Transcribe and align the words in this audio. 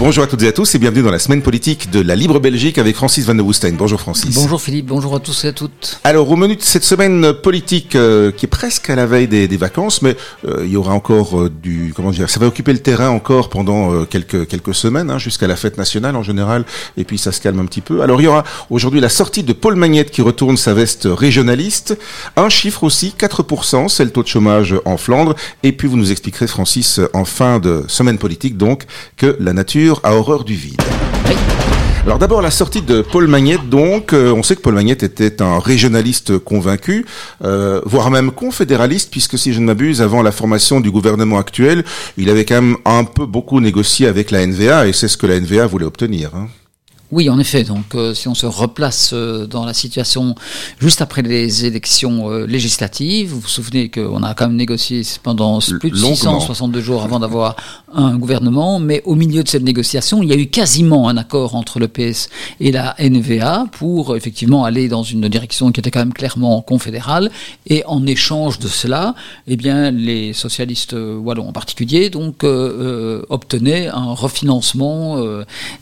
Bonjour 0.00 0.24
à 0.24 0.26
toutes 0.26 0.40
et 0.44 0.48
à 0.48 0.52
tous 0.52 0.74
et 0.74 0.78
bienvenue 0.78 1.02
dans 1.02 1.10
la 1.10 1.18
semaine 1.18 1.42
politique 1.42 1.90
de 1.90 2.00
la 2.00 2.16
Libre 2.16 2.40
Belgique 2.40 2.78
avec 2.78 2.96
Francis 2.96 3.26
Van 3.26 3.34
de 3.34 3.42
Woustein. 3.42 3.72
Bonjour 3.72 4.00
Francis. 4.00 4.34
Bonjour 4.34 4.58
Philippe, 4.58 4.86
bonjour 4.86 5.14
à 5.14 5.20
tous 5.20 5.44
et 5.44 5.48
à 5.48 5.52
toutes. 5.52 6.00
Alors 6.04 6.30
au 6.30 6.36
menu 6.36 6.56
de 6.56 6.62
cette 6.62 6.84
semaine 6.84 7.34
politique 7.34 7.94
euh, 7.96 8.32
qui 8.32 8.46
est 8.46 8.48
presque 8.48 8.88
à 8.88 8.96
la 8.96 9.04
veille 9.04 9.28
des, 9.28 9.46
des 9.46 9.56
vacances, 9.58 10.00
mais 10.00 10.16
euh, 10.48 10.62
il 10.64 10.70
y 10.70 10.76
aura 10.78 10.94
encore 10.94 11.38
euh, 11.38 11.50
du 11.50 11.92
comment 11.94 12.12
dire, 12.12 12.30
ça 12.30 12.40
va 12.40 12.46
occuper 12.46 12.72
le 12.72 12.78
terrain 12.78 13.10
encore 13.10 13.50
pendant 13.50 14.06
quelques 14.06 14.48
quelques 14.48 14.74
semaines 14.74 15.10
hein, 15.10 15.18
jusqu'à 15.18 15.46
la 15.46 15.54
fête 15.54 15.76
nationale 15.76 16.16
en 16.16 16.22
général 16.22 16.64
et 16.96 17.04
puis 17.04 17.18
ça 17.18 17.30
se 17.30 17.42
calme 17.42 17.60
un 17.60 17.66
petit 17.66 17.82
peu. 17.82 18.00
Alors 18.00 18.22
il 18.22 18.24
y 18.24 18.26
aura 18.26 18.44
aujourd'hui 18.70 19.00
la 19.00 19.10
sortie 19.10 19.42
de 19.42 19.52
Paul 19.52 19.74
Magnette 19.74 20.10
qui 20.10 20.22
retourne 20.22 20.56
sa 20.56 20.72
veste 20.72 21.06
régionaliste, 21.10 21.98
un 22.36 22.48
chiffre 22.48 22.84
aussi 22.84 23.12
4%, 23.18 23.90
c'est 23.90 24.06
le 24.06 24.12
taux 24.12 24.22
de 24.22 24.28
chômage 24.28 24.74
en 24.86 24.96
Flandre 24.96 25.36
et 25.62 25.72
puis 25.72 25.88
vous 25.88 25.98
nous 25.98 26.10
expliquerez 26.10 26.46
Francis 26.46 27.02
en 27.12 27.26
fin 27.26 27.58
de 27.58 27.84
semaine 27.86 28.16
politique 28.16 28.56
donc 28.56 28.86
que 29.18 29.36
la 29.38 29.52
nature 29.52 29.89
a 30.02 30.14
horreur 30.14 30.44
du 30.44 30.54
vide. 30.54 30.80
Alors 32.04 32.18
d'abord 32.18 32.40
la 32.40 32.50
sortie 32.50 32.80
de 32.80 33.02
Paul 33.02 33.26
Magnette 33.26 33.68
donc, 33.68 34.14
euh, 34.14 34.32
on 34.32 34.42
sait 34.42 34.56
que 34.56 34.62
Paul 34.62 34.74
Magnette 34.74 35.02
était 35.02 35.42
un 35.42 35.58
régionaliste 35.58 36.38
convaincu, 36.38 37.04
euh, 37.44 37.82
voire 37.84 38.10
même 38.10 38.30
confédéraliste, 38.30 39.10
puisque 39.10 39.38
si 39.38 39.52
je 39.52 39.60
ne 39.60 39.66
m'abuse, 39.66 40.00
avant 40.00 40.22
la 40.22 40.32
formation 40.32 40.80
du 40.80 40.90
gouvernement 40.90 41.38
actuel, 41.38 41.84
il 42.16 42.30
avait 42.30 42.46
quand 42.46 42.62
même 42.62 42.76
un 42.86 43.04
peu 43.04 43.26
beaucoup 43.26 43.60
négocié 43.60 44.06
avec 44.06 44.30
la 44.30 44.46
NVA, 44.46 44.88
et 44.88 44.94
c'est 44.94 45.08
ce 45.08 45.18
que 45.18 45.26
la 45.26 45.38
NVA 45.38 45.66
voulait 45.66 45.84
obtenir. 45.84 46.30
Hein. 46.34 46.48
Oui, 47.12 47.28
en 47.28 47.40
effet. 47.40 47.64
Donc, 47.64 47.94
euh, 47.96 48.14
si 48.14 48.28
on 48.28 48.34
se 48.34 48.46
replace 48.46 49.10
euh, 49.12 49.46
dans 49.46 49.64
la 49.64 49.74
situation 49.74 50.36
juste 50.78 51.02
après 51.02 51.22
les 51.22 51.64
élections 51.64 52.30
euh, 52.30 52.46
législatives, 52.46 53.30
vous 53.30 53.40
vous 53.40 53.48
souvenez 53.48 53.88
qu'on 53.88 54.22
a 54.22 54.34
quand 54.34 54.46
même 54.46 54.56
négocié 54.56 55.02
pendant 55.24 55.58
plus 55.58 55.90
de 55.90 55.96
662 55.96 56.80
jours 56.80 57.02
avant 57.02 57.18
d'avoir 57.18 57.56
un 57.92 58.16
gouvernement, 58.16 58.78
mais 58.78 59.02
au 59.06 59.16
milieu 59.16 59.42
de 59.42 59.48
cette 59.48 59.64
négociation, 59.64 60.22
il 60.22 60.28
y 60.28 60.32
a 60.32 60.36
eu 60.36 60.46
quasiment 60.46 61.08
un 61.08 61.16
accord 61.16 61.56
entre 61.56 61.80
le 61.80 61.88
PS 61.88 62.28
et 62.60 62.70
la 62.70 62.94
NVA 63.00 63.66
pour 63.72 64.16
effectivement 64.16 64.64
aller 64.64 64.86
dans 64.86 65.02
une 65.02 65.28
direction 65.28 65.72
qui 65.72 65.80
était 65.80 65.90
quand 65.90 65.98
même 65.98 66.12
clairement 66.12 66.62
confédérale. 66.62 67.32
Et 67.66 67.82
en 67.86 68.06
échange 68.06 68.60
de 68.60 68.68
cela, 68.68 69.16
eh 69.48 69.56
bien, 69.56 69.90
les 69.90 70.32
socialistes 70.32 70.94
wallons 70.94 71.48
en 71.48 71.52
particulier, 71.52 72.08
donc, 72.08 72.44
obtenaient 72.44 73.88
un 73.88 74.12
refinancement 74.12 75.16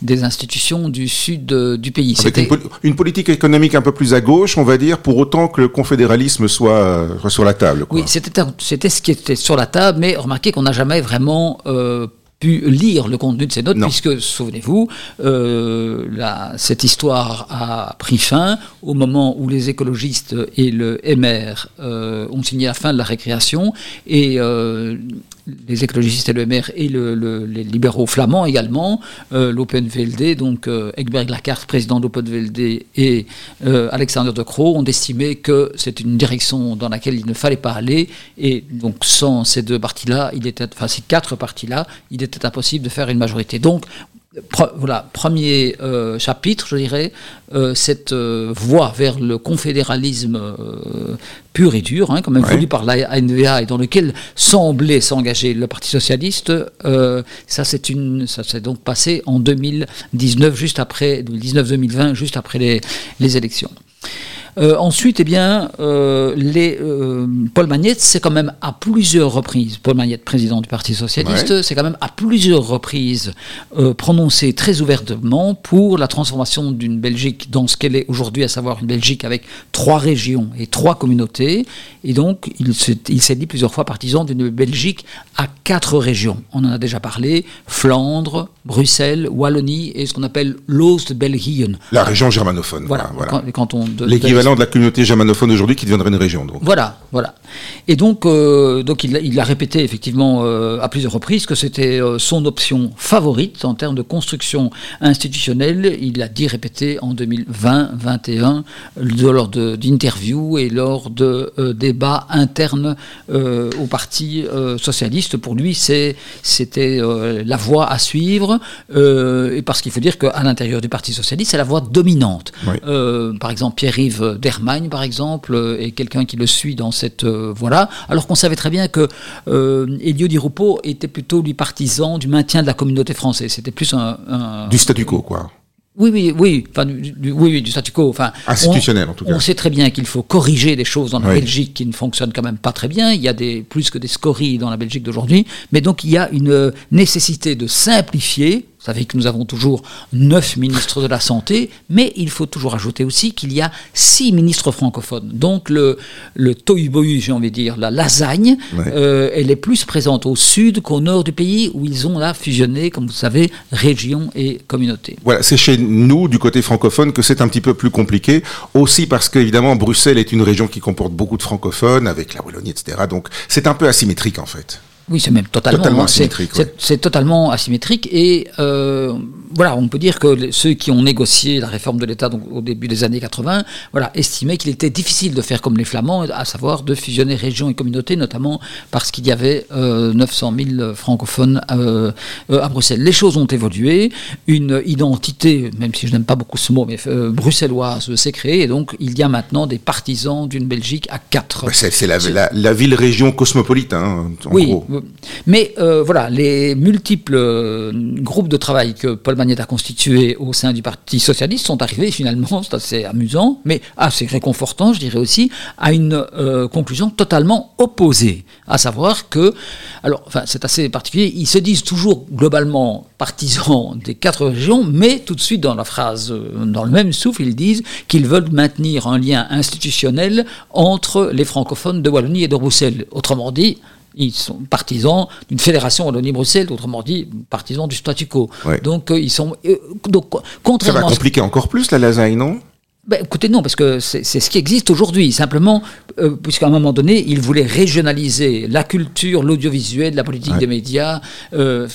des 0.01 0.23
institutions 0.23 0.89
du 0.89 1.07
sud 1.19 1.51
euh, 1.51 1.77
du 1.77 1.91
pays. 1.91 2.15
Avec 2.19 2.49
une, 2.83 2.95
politique 2.95 3.29
économique 3.29 3.75
un 3.75 3.81
peu 3.81 3.91
plus 3.91 4.13
à 4.13 4.21
gauche, 4.21 4.57
on 4.57 4.63
va 4.63 4.77
dire, 4.77 4.99
pour 4.99 5.17
autant 5.17 5.47
que 5.47 5.61
le 5.61 5.67
confédéralisme 5.67 6.47
soit 6.47 6.71
euh, 6.71 7.29
sur 7.29 7.43
la 7.43 7.53
table. 7.53 7.85
Oui, 7.91 8.03
c'était 8.05 8.89
ce 8.89 9.01
qui 9.01 9.11
était 9.11 9.35
sur 9.35 9.55
la 9.55 9.65
table, 9.65 9.99
mais 9.99 10.15
remarquez 10.15 10.51
qu'on 10.51 10.63
n'a 10.63 10.71
jamais 10.71 11.01
vraiment 11.01 11.59
euh, 11.65 12.07
pu 12.39 12.63
lire 12.69 13.07
le 13.07 13.17
contenu 13.17 13.45
de 13.47 13.51
ces 13.51 13.61
notes, 13.63 13.79
puisque, 13.79 14.19
souvenez-vous, 14.21 14.87
cette 16.57 16.83
histoire 16.85 17.47
a 17.49 17.95
pris 17.99 18.17
fin 18.17 18.57
au 18.81 18.93
moment 18.93 19.35
où 19.37 19.49
les 19.49 19.69
écologistes 19.69 20.35
et 20.55 20.71
le 20.71 21.01
MR 21.03 21.67
ont 21.79 22.43
signé 22.43 22.67
la 22.67 22.73
fin 22.73 22.93
de 22.93 22.97
la 22.97 23.03
récréation, 23.03 23.73
et 24.07 24.39
les 25.67 25.83
écologistes 25.83 26.29
et 26.29 26.33
le 26.33 26.45
MR 26.45 26.71
et 26.75 26.87
les 26.87 27.63
libéraux 27.63 28.05
flamands 28.05 28.45
également, 28.45 29.01
euh, 29.33 29.51
l'Open 29.51 29.87
VLD, 29.87 30.35
donc 30.35 30.67
euh, 30.67 30.91
Egberg 30.97 31.29
Lacarte, 31.29 31.65
président 31.65 31.99
d'Open 31.99 32.25
VLD, 32.25 32.85
et 32.95 33.25
euh, 33.65 33.89
Alexander 33.91 34.31
De 34.33 34.43
Croo 34.43 34.77
ont 34.77 34.83
estimé 34.83 35.35
que 35.35 35.71
c'est 35.75 35.99
une 35.99 36.17
direction 36.17 36.75
dans 36.75 36.89
laquelle 36.89 37.15
il 37.15 37.25
ne 37.25 37.33
fallait 37.33 37.57
pas 37.57 37.71
aller, 37.71 38.09
et 38.37 38.63
donc 38.71 39.03
sans 39.03 39.43
ces 39.43 39.61
deux 39.61 39.79
partis-là, 39.79 40.31
il 40.33 40.47
était, 40.47 40.67
enfin 40.73 40.87
ces 40.87 41.01
quatre 41.01 41.35
partis-là, 41.35 41.87
il 42.11 42.23
était 42.23 42.45
impossible 42.45 42.83
de 42.83 42.89
faire 42.89 43.09
une 43.09 43.17
majorité. 43.17 43.59
Donc 43.59 43.85
voilà, 44.75 45.09
premier 45.11 45.75
euh, 45.81 46.19
chapitre, 46.19 46.67
je 46.67 46.75
dirais, 46.75 47.11
euh, 47.55 47.73
cette 47.73 48.13
euh, 48.13 48.53
voie 48.55 48.93
vers 48.95 49.19
le 49.19 49.39
confédéralisme 49.39 50.39
pur 51.53 51.73
et 51.73 51.81
dur, 51.81 52.11
hein, 52.11 52.21
quand 52.21 52.29
même 52.29 52.43
voulu 52.43 52.67
par 52.67 52.85
la 52.85 53.19
NVA 53.19 53.63
et 53.63 53.65
dans 53.65 53.77
lequel 53.77 54.13
semblait 54.35 55.01
s'engager 55.01 55.55
le 55.55 55.65
Parti 55.65 55.89
socialiste, 55.89 56.53
ça 56.83 57.63
c'est 57.63 57.89
une, 57.89 58.27
ça 58.27 58.43
s'est 58.43 58.61
donc 58.61 58.79
passé 58.79 59.23
en 59.25 59.39
2019, 59.39 60.55
juste 60.55 60.79
après 60.79 61.23
2019-2020, 61.23 62.13
juste 62.13 62.37
après 62.37 62.59
les, 62.59 62.81
les 63.19 63.35
élections. 63.37 63.71
Euh, 64.59 64.75
ensuite, 64.77 65.19
eh 65.21 65.23
bien, 65.23 65.71
euh, 65.79 66.33
les, 66.35 66.77
euh, 66.81 67.25
Paul 67.53 67.67
Magnette, 67.67 68.01
c'est 68.01 68.19
quand 68.19 68.31
même 68.31 68.53
à 68.61 68.73
plusieurs 68.73 69.31
reprises, 69.31 69.77
Paul 69.77 69.95
Magnette, 69.95 70.25
président 70.25 70.59
du 70.59 70.67
Parti 70.67 70.93
Socialiste, 70.93 71.61
c'est 71.61 71.75
quand 71.75 71.83
même 71.83 71.97
à 72.01 72.09
plusieurs 72.09 72.67
reprises 72.67 73.33
prononcé 73.97 74.53
très 74.53 74.81
ouvertement 74.81 75.53
pour 75.53 75.97
la 75.97 76.07
transformation 76.07 76.71
d'une 76.71 76.99
Belgique 76.99 77.49
dans 77.51 77.67
ce 77.67 77.77
qu'elle 77.77 77.95
est 77.95 78.05
aujourd'hui, 78.07 78.43
à 78.43 78.47
savoir 78.47 78.79
une 78.81 78.87
Belgique 78.87 79.23
avec 79.23 79.43
trois 79.71 79.97
régions 79.97 80.49
et 80.57 80.67
trois 80.67 80.95
communautés. 80.95 81.65
Et 82.03 82.13
donc, 82.13 82.51
il 82.59 82.73
s'est 83.21 83.35
dit 83.35 83.45
plusieurs 83.45 83.73
fois 83.73 83.85
partisan 83.85 84.25
d'une 84.25 84.49
Belgique 84.49 85.05
à 85.37 85.47
quatre 85.63 85.97
régions. 85.97 86.37
On 86.53 86.65
en 86.65 86.71
a 86.71 86.77
déjà 86.77 86.99
parlé 86.99 87.45
Flandre, 87.67 88.49
Bruxelles, 88.65 89.27
Wallonie 89.31 89.91
et 89.95 90.05
ce 90.05 90.13
qu'on 90.13 90.23
appelle 90.23 90.55
l'Oost-Belgien. 90.67 91.73
La 91.91 92.03
région 92.03 92.29
germanophone. 92.29 92.85
Voilà, 92.87 93.11
de 93.87 94.48
l'équivalent 94.49 94.55
de 94.55 94.59
la 94.59 94.65
communauté 94.65 95.05
germanophone 95.05 95.51
aujourd'hui 95.51 95.75
qui 95.75 95.85
deviendrait 95.85 96.09
une 96.09 96.15
région. 96.15 96.45
Donc. 96.45 96.59
Voilà, 96.61 96.97
voilà. 97.11 97.35
Et 97.87 97.95
donc, 97.95 98.25
euh, 98.25 98.83
donc 98.83 99.03
il, 99.03 99.19
il, 99.23 99.39
a 99.39 99.43
répété 99.43 99.83
effectivement 99.83 100.41
euh, 100.43 100.79
à 100.79 100.89
plusieurs 100.89 101.13
reprises 101.13 101.45
que 101.45 101.55
c'était 101.55 102.01
euh, 102.01 102.19
son 102.19 102.45
option 102.45 102.91
favorite 102.97 103.65
en 103.65 103.73
termes 103.73 103.95
de 103.95 104.01
construction 104.01 104.69
institutionnelle. 105.01 105.97
Il 105.99 106.21
a 106.21 106.27
dit 106.27 106.47
répété 106.47 106.99
en 107.01 107.13
2020-21 107.13 108.63
lors 108.97 109.47
d'interviews 109.47 110.57
et 110.57 110.69
lors 110.69 111.09
de 111.09 111.51
débats 111.75 112.27
internes 112.29 112.95
au 113.29 113.85
Parti 113.89 114.45
socialiste. 114.77 115.37
Pour 115.37 115.55
lui, 115.55 115.73
c'était 115.73 117.01
la 117.01 117.57
voie 117.57 117.89
à 117.91 117.97
suivre. 117.97 118.59
et 118.95 119.61
parce 119.61 119.81
qu'il 119.81 119.91
faut 119.91 119.99
dire 119.99 120.17
qu'à 120.17 120.43
l'intérieur 120.43 120.81
du 120.81 120.89
Parti 120.89 121.13
socialiste, 121.13 121.51
c'est 121.51 121.57
la 121.57 121.63
voie 121.63 121.81
dominante. 121.81 122.51
par 123.39 123.51
exemple, 123.51 123.75
Pierre-Yves 123.75 124.37
d'Hermagne, 124.39 124.89
par 124.89 125.03
exemple, 125.03 125.53
euh, 125.53 125.77
et 125.79 125.91
quelqu'un 125.91 126.25
qui 126.25 126.37
le 126.37 126.47
suit 126.47 126.75
dans 126.75 126.91
cette 126.91 127.23
euh, 127.23 127.53
voie-là, 127.55 127.89
alors 128.07 128.27
qu'on 128.27 128.35
savait 128.35 128.55
très 128.55 128.69
bien 128.69 128.87
que 128.87 129.07
euh, 129.47 129.97
Elio 130.01 130.27
Di 130.27 130.37
Rupo 130.37 130.79
était 130.83 131.07
plutôt 131.07 131.41
lui 131.41 131.53
partisan 131.53 132.17
du 132.17 132.27
maintien 132.27 132.61
de 132.61 132.67
la 132.67 132.73
communauté 132.73 133.13
française. 133.13 133.51
C'était 133.51 133.71
plus 133.71 133.93
un, 133.93 134.67
Du 134.69 134.77
statu 134.77 135.05
quo, 135.05 135.21
quoi. 135.21 135.51
Oui, 135.97 136.11
oui, 136.13 136.33
oui, 136.37 136.63
enfin, 136.71 136.85
du, 136.85 137.13
oui, 137.31 137.51
oui, 137.51 137.61
du 137.61 137.71
statu 137.71 137.91
quo. 137.91 138.07
Enfin, 138.07 138.31
Institutionnel, 138.47 139.09
en 139.09 139.13
tout 139.13 139.25
cas. 139.25 139.33
On 139.33 139.39
sait 139.39 139.55
très 139.55 139.69
bien 139.69 139.89
qu'il 139.89 140.05
faut 140.05 140.23
corriger 140.23 140.77
des 140.77 140.85
choses 140.85 141.11
dans 141.11 141.19
la 141.19 141.33
Belgique 141.33 141.73
qui 141.73 141.85
ne 141.85 141.91
fonctionnent 141.91 142.31
quand 142.31 142.43
même 142.43 142.57
pas 142.57 142.71
très 142.71 142.87
bien. 142.87 143.11
Il 143.11 143.21
y 143.21 143.27
a 143.27 143.33
des, 143.33 143.63
plus 143.63 143.89
que 143.89 143.97
des 143.97 144.07
scories 144.07 144.57
dans 144.57 144.69
la 144.69 144.77
Belgique 144.77 145.03
d'aujourd'hui. 145.03 145.45
Mais 145.73 145.81
donc, 145.81 146.05
il 146.05 146.11
y 146.11 146.17
a 146.17 146.29
une 146.29 146.71
nécessité 146.91 147.55
de 147.55 147.67
simplifier 147.67 148.68
savez 148.89 149.05
que 149.05 149.17
nous 149.17 149.27
avons 149.27 149.45
toujours 149.45 149.83
neuf 150.13 150.57
ministres 150.57 151.01
de 151.01 151.07
la 151.07 151.19
Santé, 151.19 151.69
mais 151.89 152.11
il 152.15 152.29
faut 152.29 152.47
toujours 152.47 152.73
ajouter 152.75 153.03
aussi 153.03 153.33
qu'il 153.33 153.53
y 153.53 153.61
a 153.61 153.71
six 153.93 154.31
ministres 154.31 154.71
francophones. 154.71 155.29
Donc 155.31 155.69
le, 155.69 155.97
le 156.35 156.55
tohu 156.55 156.89
j'ai 157.19 157.31
envie 157.31 157.51
de 157.51 157.55
dire, 157.55 157.77
la 157.77 157.91
lasagne, 157.91 158.57
euh, 158.77 159.29
elle 159.33 159.51
est 159.51 159.55
plus 159.55 159.85
présente 159.85 160.25
au 160.25 160.35
sud 160.35 160.81
qu'au 160.81 161.01
nord 161.01 161.23
du 161.23 161.31
pays, 161.31 161.71
où 161.73 161.85
ils 161.85 162.07
ont 162.07 162.17
là 162.17 162.33
fusionné, 162.33 162.89
comme 162.89 163.07
vous 163.07 163.13
savez, 163.13 163.51
région 163.71 164.29
et 164.35 164.59
communauté. 164.67 165.17
Voilà, 165.23 165.43
c'est 165.43 165.57
chez 165.57 165.77
nous, 165.77 166.27
du 166.27 166.39
côté 166.39 166.61
francophone, 166.61 167.13
que 167.13 167.21
c'est 167.21 167.41
un 167.41 167.47
petit 167.47 167.61
peu 167.61 167.73
plus 167.73 167.91
compliqué, 167.91 168.43
aussi 168.73 169.05
parce 169.05 169.29
qu'évidemment, 169.29 169.75
Bruxelles 169.75 170.17
est 170.17 170.31
une 170.31 170.41
région 170.41 170.67
qui 170.67 170.79
comporte 170.79 171.13
beaucoup 171.13 171.37
de 171.37 171.43
francophones, 171.43 172.07
avec 172.07 172.33
la 172.33 172.43
Wallonie, 172.43 172.71
etc. 172.71 172.97
Donc 173.09 173.27
c'est 173.47 173.67
un 173.67 173.75
peu 173.75 173.87
asymétrique 173.87 174.39
en 174.39 174.45
fait. 174.45 174.81
Oui, 175.09 175.19
c'est 175.19 175.31
même 175.31 175.47
totalement, 175.47 176.03
asymétrique. 176.03 176.51
C'est 176.77 176.97
totalement 176.99 177.51
asymétrique 177.51 178.07
et 178.11 178.47
euh, 178.59 179.13
voilà, 179.55 179.75
on 179.75 179.87
peut 179.87 179.97
dire 179.97 180.19
que 180.19 180.51
ceux 180.51 180.73
qui 180.73 180.91
ont 180.91 181.01
négocié 181.01 181.59
la 181.59 181.67
réforme 181.67 181.99
de 181.99 182.05
l'État 182.05 182.29
au 182.51 182.61
début 182.61 182.87
des 182.87 183.03
années 183.03 183.19
80, 183.19 183.63
voilà, 183.91 184.11
estimaient 184.13 184.57
qu'il 184.57 184.71
était 184.71 184.89
difficile 184.89 185.33
de 185.33 185.41
faire 185.41 185.61
comme 185.61 185.77
les 185.77 185.83
Flamands, 185.83 186.21
à 186.21 186.45
savoir 186.45 186.83
de 186.83 186.93
fusionner 186.93 187.35
régions 187.35 187.69
et 187.69 187.73
communautés, 187.73 188.15
notamment 188.15 188.59
parce 188.91 189.09
qu'il 189.09 189.25
y 189.25 189.31
avait 189.31 189.65
900 189.71 190.53
euh, 190.57 190.63
000 190.77 190.93
francophones 190.93 191.61
euh, 191.71 192.11
à 192.49 192.69
Bruxelles. 192.69 193.03
Les 193.03 193.11
choses 193.11 193.37
ont 193.37 193.47
évolué, 193.47 194.11
une 194.47 194.81
identité, 194.85 195.71
même 195.79 195.93
si 195.95 196.07
je 196.07 196.13
n'aime 196.13 196.25
pas 196.25 196.35
beaucoup 196.35 196.57
ce 196.57 196.71
mot, 196.71 196.85
mais 196.85 196.97
bruxelloise 197.31 198.13
s'est 198.15 198.31
créée 198.31 198.61
et 198.61 198.67
donc 198.67 198.95
il 198.99 199.17
y 199.17 199.23
a 199.23 199.29
maintenant 199.29 199.65
des 199.65 199.79
partisans 199.79 200.47
d'une 200.47 200.65
Belgique 200.65 201.07
à 201.09 201.17
quatre. 201.19 201.65
c'est 201.73 202.07
la, 202.07 202.73
ville-région 202.73 203.31
cosmopolite, 203.31 203.93
hein, 203.93 204.31
en 204.45 204.51
oui, 204.51 204.67
gros. 204.67 204.85
Mais 205.47 205.73
euh, 205.79 206.03
voilà, 206.03 206.29
les 206.29 206.75
multiples 206.75 207.35
euh, 207.35 207.91
groupes 207.93 208.47
de 208.47 208.57
travail 208.57 208.93
que 208.93 209.15
Paul 209.15 209.35
Magnette 209.35 209.59
a 209.59 209.65
constitués 209.65 210.35
au 210.37 210.53
sein 210.53 210.73
du 210.73 210.81
Parti 210.81 211.19
socialiste 211.19 211.65
sont 211.65 211.81
arrivés 211.81 212.11
finalement, 212.11 212.63
c'est 212.63 212.73
assez 212.73 213.05
amusant, 213.05 213.61
mais 213.65 213.81
assez 213.97 214.25
réconfortant, 214.25 214.93
je 214.93 214.99
dirais 214.99 215.19
aussi, 215.19 215.51
à 215.77 215.93
une 215.93 216.25
conclusion 216.71 217.09
totalement 217.09 217.73
opposée, 217.77 218.45
à 218.67 218.77
savoir 218.77 219.29
que, 219.29 219.53
alors, 220.03 220.23
enfin, 220.27 220.43
c'est 220.45 220.65
assez 220.65 220.89
particulier, 220.89 221.31
ils 221.35 221.47
se 221.47 221.57
disent 221.57 221.83
toujours 221.83 222.25
globalement 222.31 223.07
partisans 223.17 223.99
des 224.03 224.15
quatre 224.15 224.45
régions, 224.45 224.83
mais 224.83 225.19
tout 225.19 225.35
de 225.35 225.41
suite 225.41 225.61
dans 225.61 225.75
la 225.75 225.83
phrase, 225.83 226.33
dans 226.65 226.83
le 226.83 226.91
même 226.91 227.13
souffle, 227.13 227.43
ils 227.43 227.55
disent 227.55 227.83
qu'ils 228.07 228.27
veulent 228.27 228.51
maintenir 228.51 229.07
un 229.07 229.17
lien 229.17 229.47
institutionnel 229.49 230.45
entre 230.71 231.29
les 231.33 231.45
francophones 231.45 232.01
de 232.01 232.09
Wallonie 232.09 232.43
et 232.43 232.47
de 232.47 232.55
Bruxelles. 232.55 233.05
Autrement 233.11 233.51
dit, 233.51 233.77
ils 234.19 234.33
sont 234.33 234.59
partisans 234.69 235.27
d'une 235.47 235.59
fédération 235.59 236.05
Wallonie-Bruxelles, 236.05 236.67
autrement 236.71 237.01
dit, 237.01 237.27
partisans 237.49 237.87
du 237.87 237.95
statu 237.95 238.27
quo. 238.27 238.49
Donc, 238.83 239.09
euh, 239.11 239.19
ils 239.19 239.31
sont. 239.31 239.55
Euh, 239.65 239.77
donc, 240.07 240.25
contrairement. 240.61 240.99
Ça 240.99 241.05
va 241.07 241.11
compliquer 241.11 241.41
encore 241.41 241.69
plus 241.69 241.89
la 241.91 241.99
lasagne, 241.99 242.35
non? 242.35 242.59
Ben, 243.07 243.23
écoutez, 243.23 243.49
non, 243.49 243.63
parce 243.63 243.75
que 243.75 243.99
c'est 243.99 244.23
ce 244.23 244.49
qui 244.49 244.59
existe 244.59 244.91
aujourd'hui. 244.91 245.31
Simplement, 245.31 245.81
euh, 246.19 246.35
puisqu'à 246.35 246.67
un 246.67 246.69
moment 246.69 246.93
donné, 246.93 247.23
il 247.27 247.41
voulait 247.41 247.65
régionaliser 247.65 248.67
la 248.67 248.83
culture, 248.83 249.43
l'audiovisuel, 249.43 250.15
la 250.15 250.23
politique 250.23 250.57
des 250.57 250.67
médias. 250.67 251.21
Euh, 251.53 251.87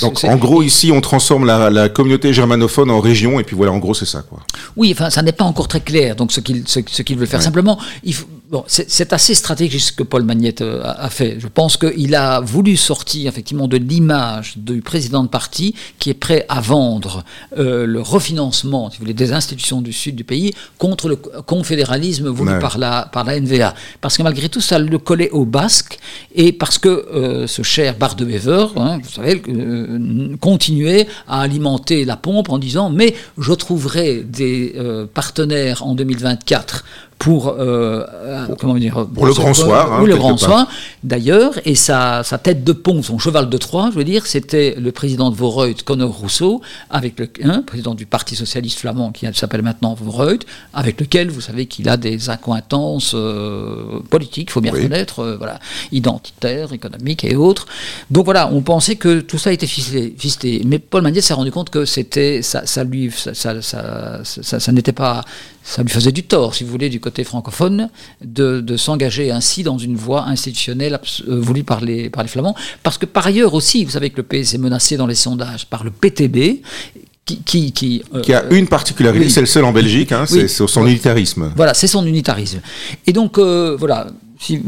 Donc, 0.00 0.24
en 0.24 0.36
gros, 0.36 0.62
ici, 0.62 0.90
on 0.92 1.00
transforme 1.00 1.46
la, 1.46 1.88
communauté 1.88 2.32
germanophone 2.32 2.90
en 2.90 3.00
région, 3.00 3.40
et 3.40 3.44
puis 3.44 3.56
voilà, 3.56 3.72
en 3.72 3.78
gros, 3.78 3.94
c'est 3.94 4.06
ça, 4.06 4.22
quoi. 4.22 4.40
Oui, 4.76 4.90
enfin, 4.92 5.10
ça 5.10 5.22
n'est 5.22 5.32
pas 5.32 5.44
encore 5.44 5.68
très 5.68 5.80
clair. 5.80 6.16
Donc, 6.16 6.32
ce 6.32 6.40
qu'il 6.40 6.64
ce, 6.66 7.14
veut 7.14 7.26
faire, 7.26 7.42
simplement, 7.42 7.78
il 8.02 8.14
bon, 8.50 8.64
c'est 8.66 9.12
assez 9.12 9.34
stratégique 9.34 9.80
ce 9.80 9.92
que 9.92 10.02
Paul 10.02 10.22
Magnette 10.22 10.62
euh, 10.62 10.82
a, 10.84 11.10
fait. 11.10 11.36
Je 11.38 11.48
pense 11.48 11.76
qu'il 11.76 12.14
a 12.14 12.40
voulu 12.40 12.76
sortir 12.76 13.28
effectivement 13.28 13.68
de 13.68 13.76
l'image 13.76 14.54
du 14.56 14.80
président 14.80 15.22
de 15.22 15.28
parti 15.28 15.74
qui 15.98 16.10
est 16.10 16.14
prêt 16.14 16.46
à 16.48 16.60
vendre 16.60 17.24
le 17.56 18.00
refinancement, 18.00 18.90
si 18.90 18.98
vous 18.98 19.02
voulez, 19.04 19.14
des 19.14 19.32
institutions 19.32 19.80
du 19.80 19.92
sud 19.92 20.16
du 20.16 20.24
pays 20.24 20.52
contre 20.78 21.08
le 21.08 21.16
confédéralisme 21.16 22.28
voulu 22.28 22.58
par, 22.58 22.78
la, 22.78 23.03
par 23.12 23.24
la 23.24 23.40
NVA. 23.40 23.74
Parce 24.00 24.16
que 24.16 24.22
malgré 24.22 24.48
tout, 24.48 24.60
ça 24.60 24.78
le 24.78 24.98
collait 24.98 25.30
aux 25.30 25.44
Basques 25.44 25.98
et 26.34 26.52
parce 26.52 26.78
que 26.78 26.88
euh, 26.88 27.46
ce 27.46 27.62
cher 27.62 27.96
Bar 27.96 28.14
de 28.14 28.24
Wever, 28.24 28.66
hein, 28.76 28.98
vous 29.02 29.10
savez, 29.10 29.40
euh, 29.48 30.36
continuait 30.40 31.06
à 31.28 31.42
alimenter 31.42 32.04
la 32.04 32.16
pompe 32.16 32.50
en 32.50 32.58
disant 32.58 32.90
Mais 32.90 33.14
je 33.38 33.52
trouverai 33.52 34.22
des 34.22 34.74
euh, 34.76 35.06
partenaires 35.12 35.86
en 35.86 35.94
2024 35.94 36.84
pour, 37.24 37.54
euh, 37.58 38.04
comment 38.58 38.74
dire, 38.74 39.06
pour, 39.14 39.24
le 39.24 39.32
grand 39.32 39.54
soir. 39.54 39.94
Hein, 39.94 40.04
le 40.04 40.14
grand 40.14 40.36
soir. 40.36 40.68
D'ailleurs, 41.02 41.54
et 41.64 41.74
sa, 41.74 42.22
sa, 42.22 42.36
tête 42.36 42.64
de 42.64 42.72
pont, 42.74 43.02
son 43.02 43.18
cheval 43.18 43.48
de 43.48 43.56
Troie, 43.56 43.88
je 43.90 43.96
veux 43.96 44.04
dire, 44.04 44.26
c'était 44.26 44.74
le 44.78 44.92
président 44.92 45.30
de 45.30 45.34
Voreut, 45.34 45.72
Conor 45.86 46.10
Rousseau, 46.10 46.60
avec 46.90 47.18
le 47.18 47.30
hein, 47.42 47.64
président 47.66 47.94
du 47.94 48.04
Parti 48.04 48.36
socialiste 48.36 48.78
flamand 48.80 49.10
qui 49.10 49.26
s'appelle 49.32 49.62
maintenant 49.62 49.94
Voreut, 49.94 50.40
avec 50.74 51.00
lequel 51.00 51.30
vous 51.30 51.40
savez 51.40 51.64
qu'il 51.64 51.88
a 51.88 51.96
des 51.96 52.28
accointances 52.28 53.12
euh, 53.14 54.00
politiques, 54.10 54.50
il 54.50 54.52
faut 54.52 54.60
bien 54.60 54.72
reconnaître, 54.72 55.20
euh, 55.20 55.36
voilà, 55.38 55.60
identitaires, 55.92 56.74
économiques 56.74 57.24
et 57.24 57.36
autres. 57.36 57.64
Donc 58.10 58.26
voilà, 58.26 58.50
on 58.52 58.60
pensait 58.60 58.96
que 58.96 59.20
tout 59.20 59.38
ça 59.38 59.50
était 59.50 59.66
ficelé. 59.66 60.60
Mais 60.66 60.78
Paul 60.78 61.00
Magnette 61.00 61.24
s'est 61.24 61.32
rendu 61.32 61.50
compte 61.50 61.70
que 61.70 61.86
c'était 61.86 62.42
ça, 62.42 62.66
ça 62.66 62.84
lui, 62.84 63.10
ça, 63.10 63.32
ça, 63.32 63.62
ça, 63.62 64.60
ça 64.60 64.72
n'était 64.72 64.92
pas 64.92 65.24
ça 65.64 65.82
lui 65.82 65.88
faisait 65.88 66.12
du 66.12 66.22
tort, 66.22 66.54
si 66.54 66.62
vous 66.62 66.70
voulez, 66.70 66.90
du 66.90 67.00
côté 67.00 67.24
francophone, 67.24 67.88
de, 68.22 68.76
s'engager 68.76 69.30
ainsi 69.30 69.62
dans 69.62 69.78
une 69.78 69.96
voie 69.96 70.26
institutionnelle 70.28 71.00
euh, 71.26 71.40
voulue 71.40 71.64
par 71.64 71.80
les, 71.80 72.10
par 72.10 72.22
les 72.22 72.28
Flamands. 72.28 72.54
Parce 72.82 72.98
que 72.98 73.06
par 73.06 73.26
ailleurs 73.26 73.54
aussi, 73.54 73.84
vous 73.84 73.92
savez 73.92 74.10
que 74.10 74.18
le 74.18 74.22
PS 74.24 74.54
est 74.54 74.58
menacé 74.58 74.96
dans 74.96 75.06
les 75.06 75.14
sondages 75.14 75.66
par 75.66 75.82
le 75.82 75.90
PTB, 75.90 76.60
qui, 77.24 77.38
qui, 77.38 77.72
qui, 77.72 78.02
euh, 78.14 78.20
qui, 78.20 78.34
a 78.34 78.44
une 78.50 78.68
particularité, 78.68 79.30
c'est 79.30 79.40
le 79.40 79.46
seul 79.46 79.64
en 79.64 79.72
Belgique, 79.72 80.12
hein, 80.12 80.26
c'est 80.26 80.48
son 80.48 80.86
unitarisme. 80.86 81.50
Voilà, 81.56 81.72
c'est 81.72 81.86
son 81.86 82.04
unitarisme. 82.04 82.60
Et 83.06 83.14
donc, 83.14 83.38
euh, 83.38 83.74
voilà, 83.78 84.08
si 84.38 84.60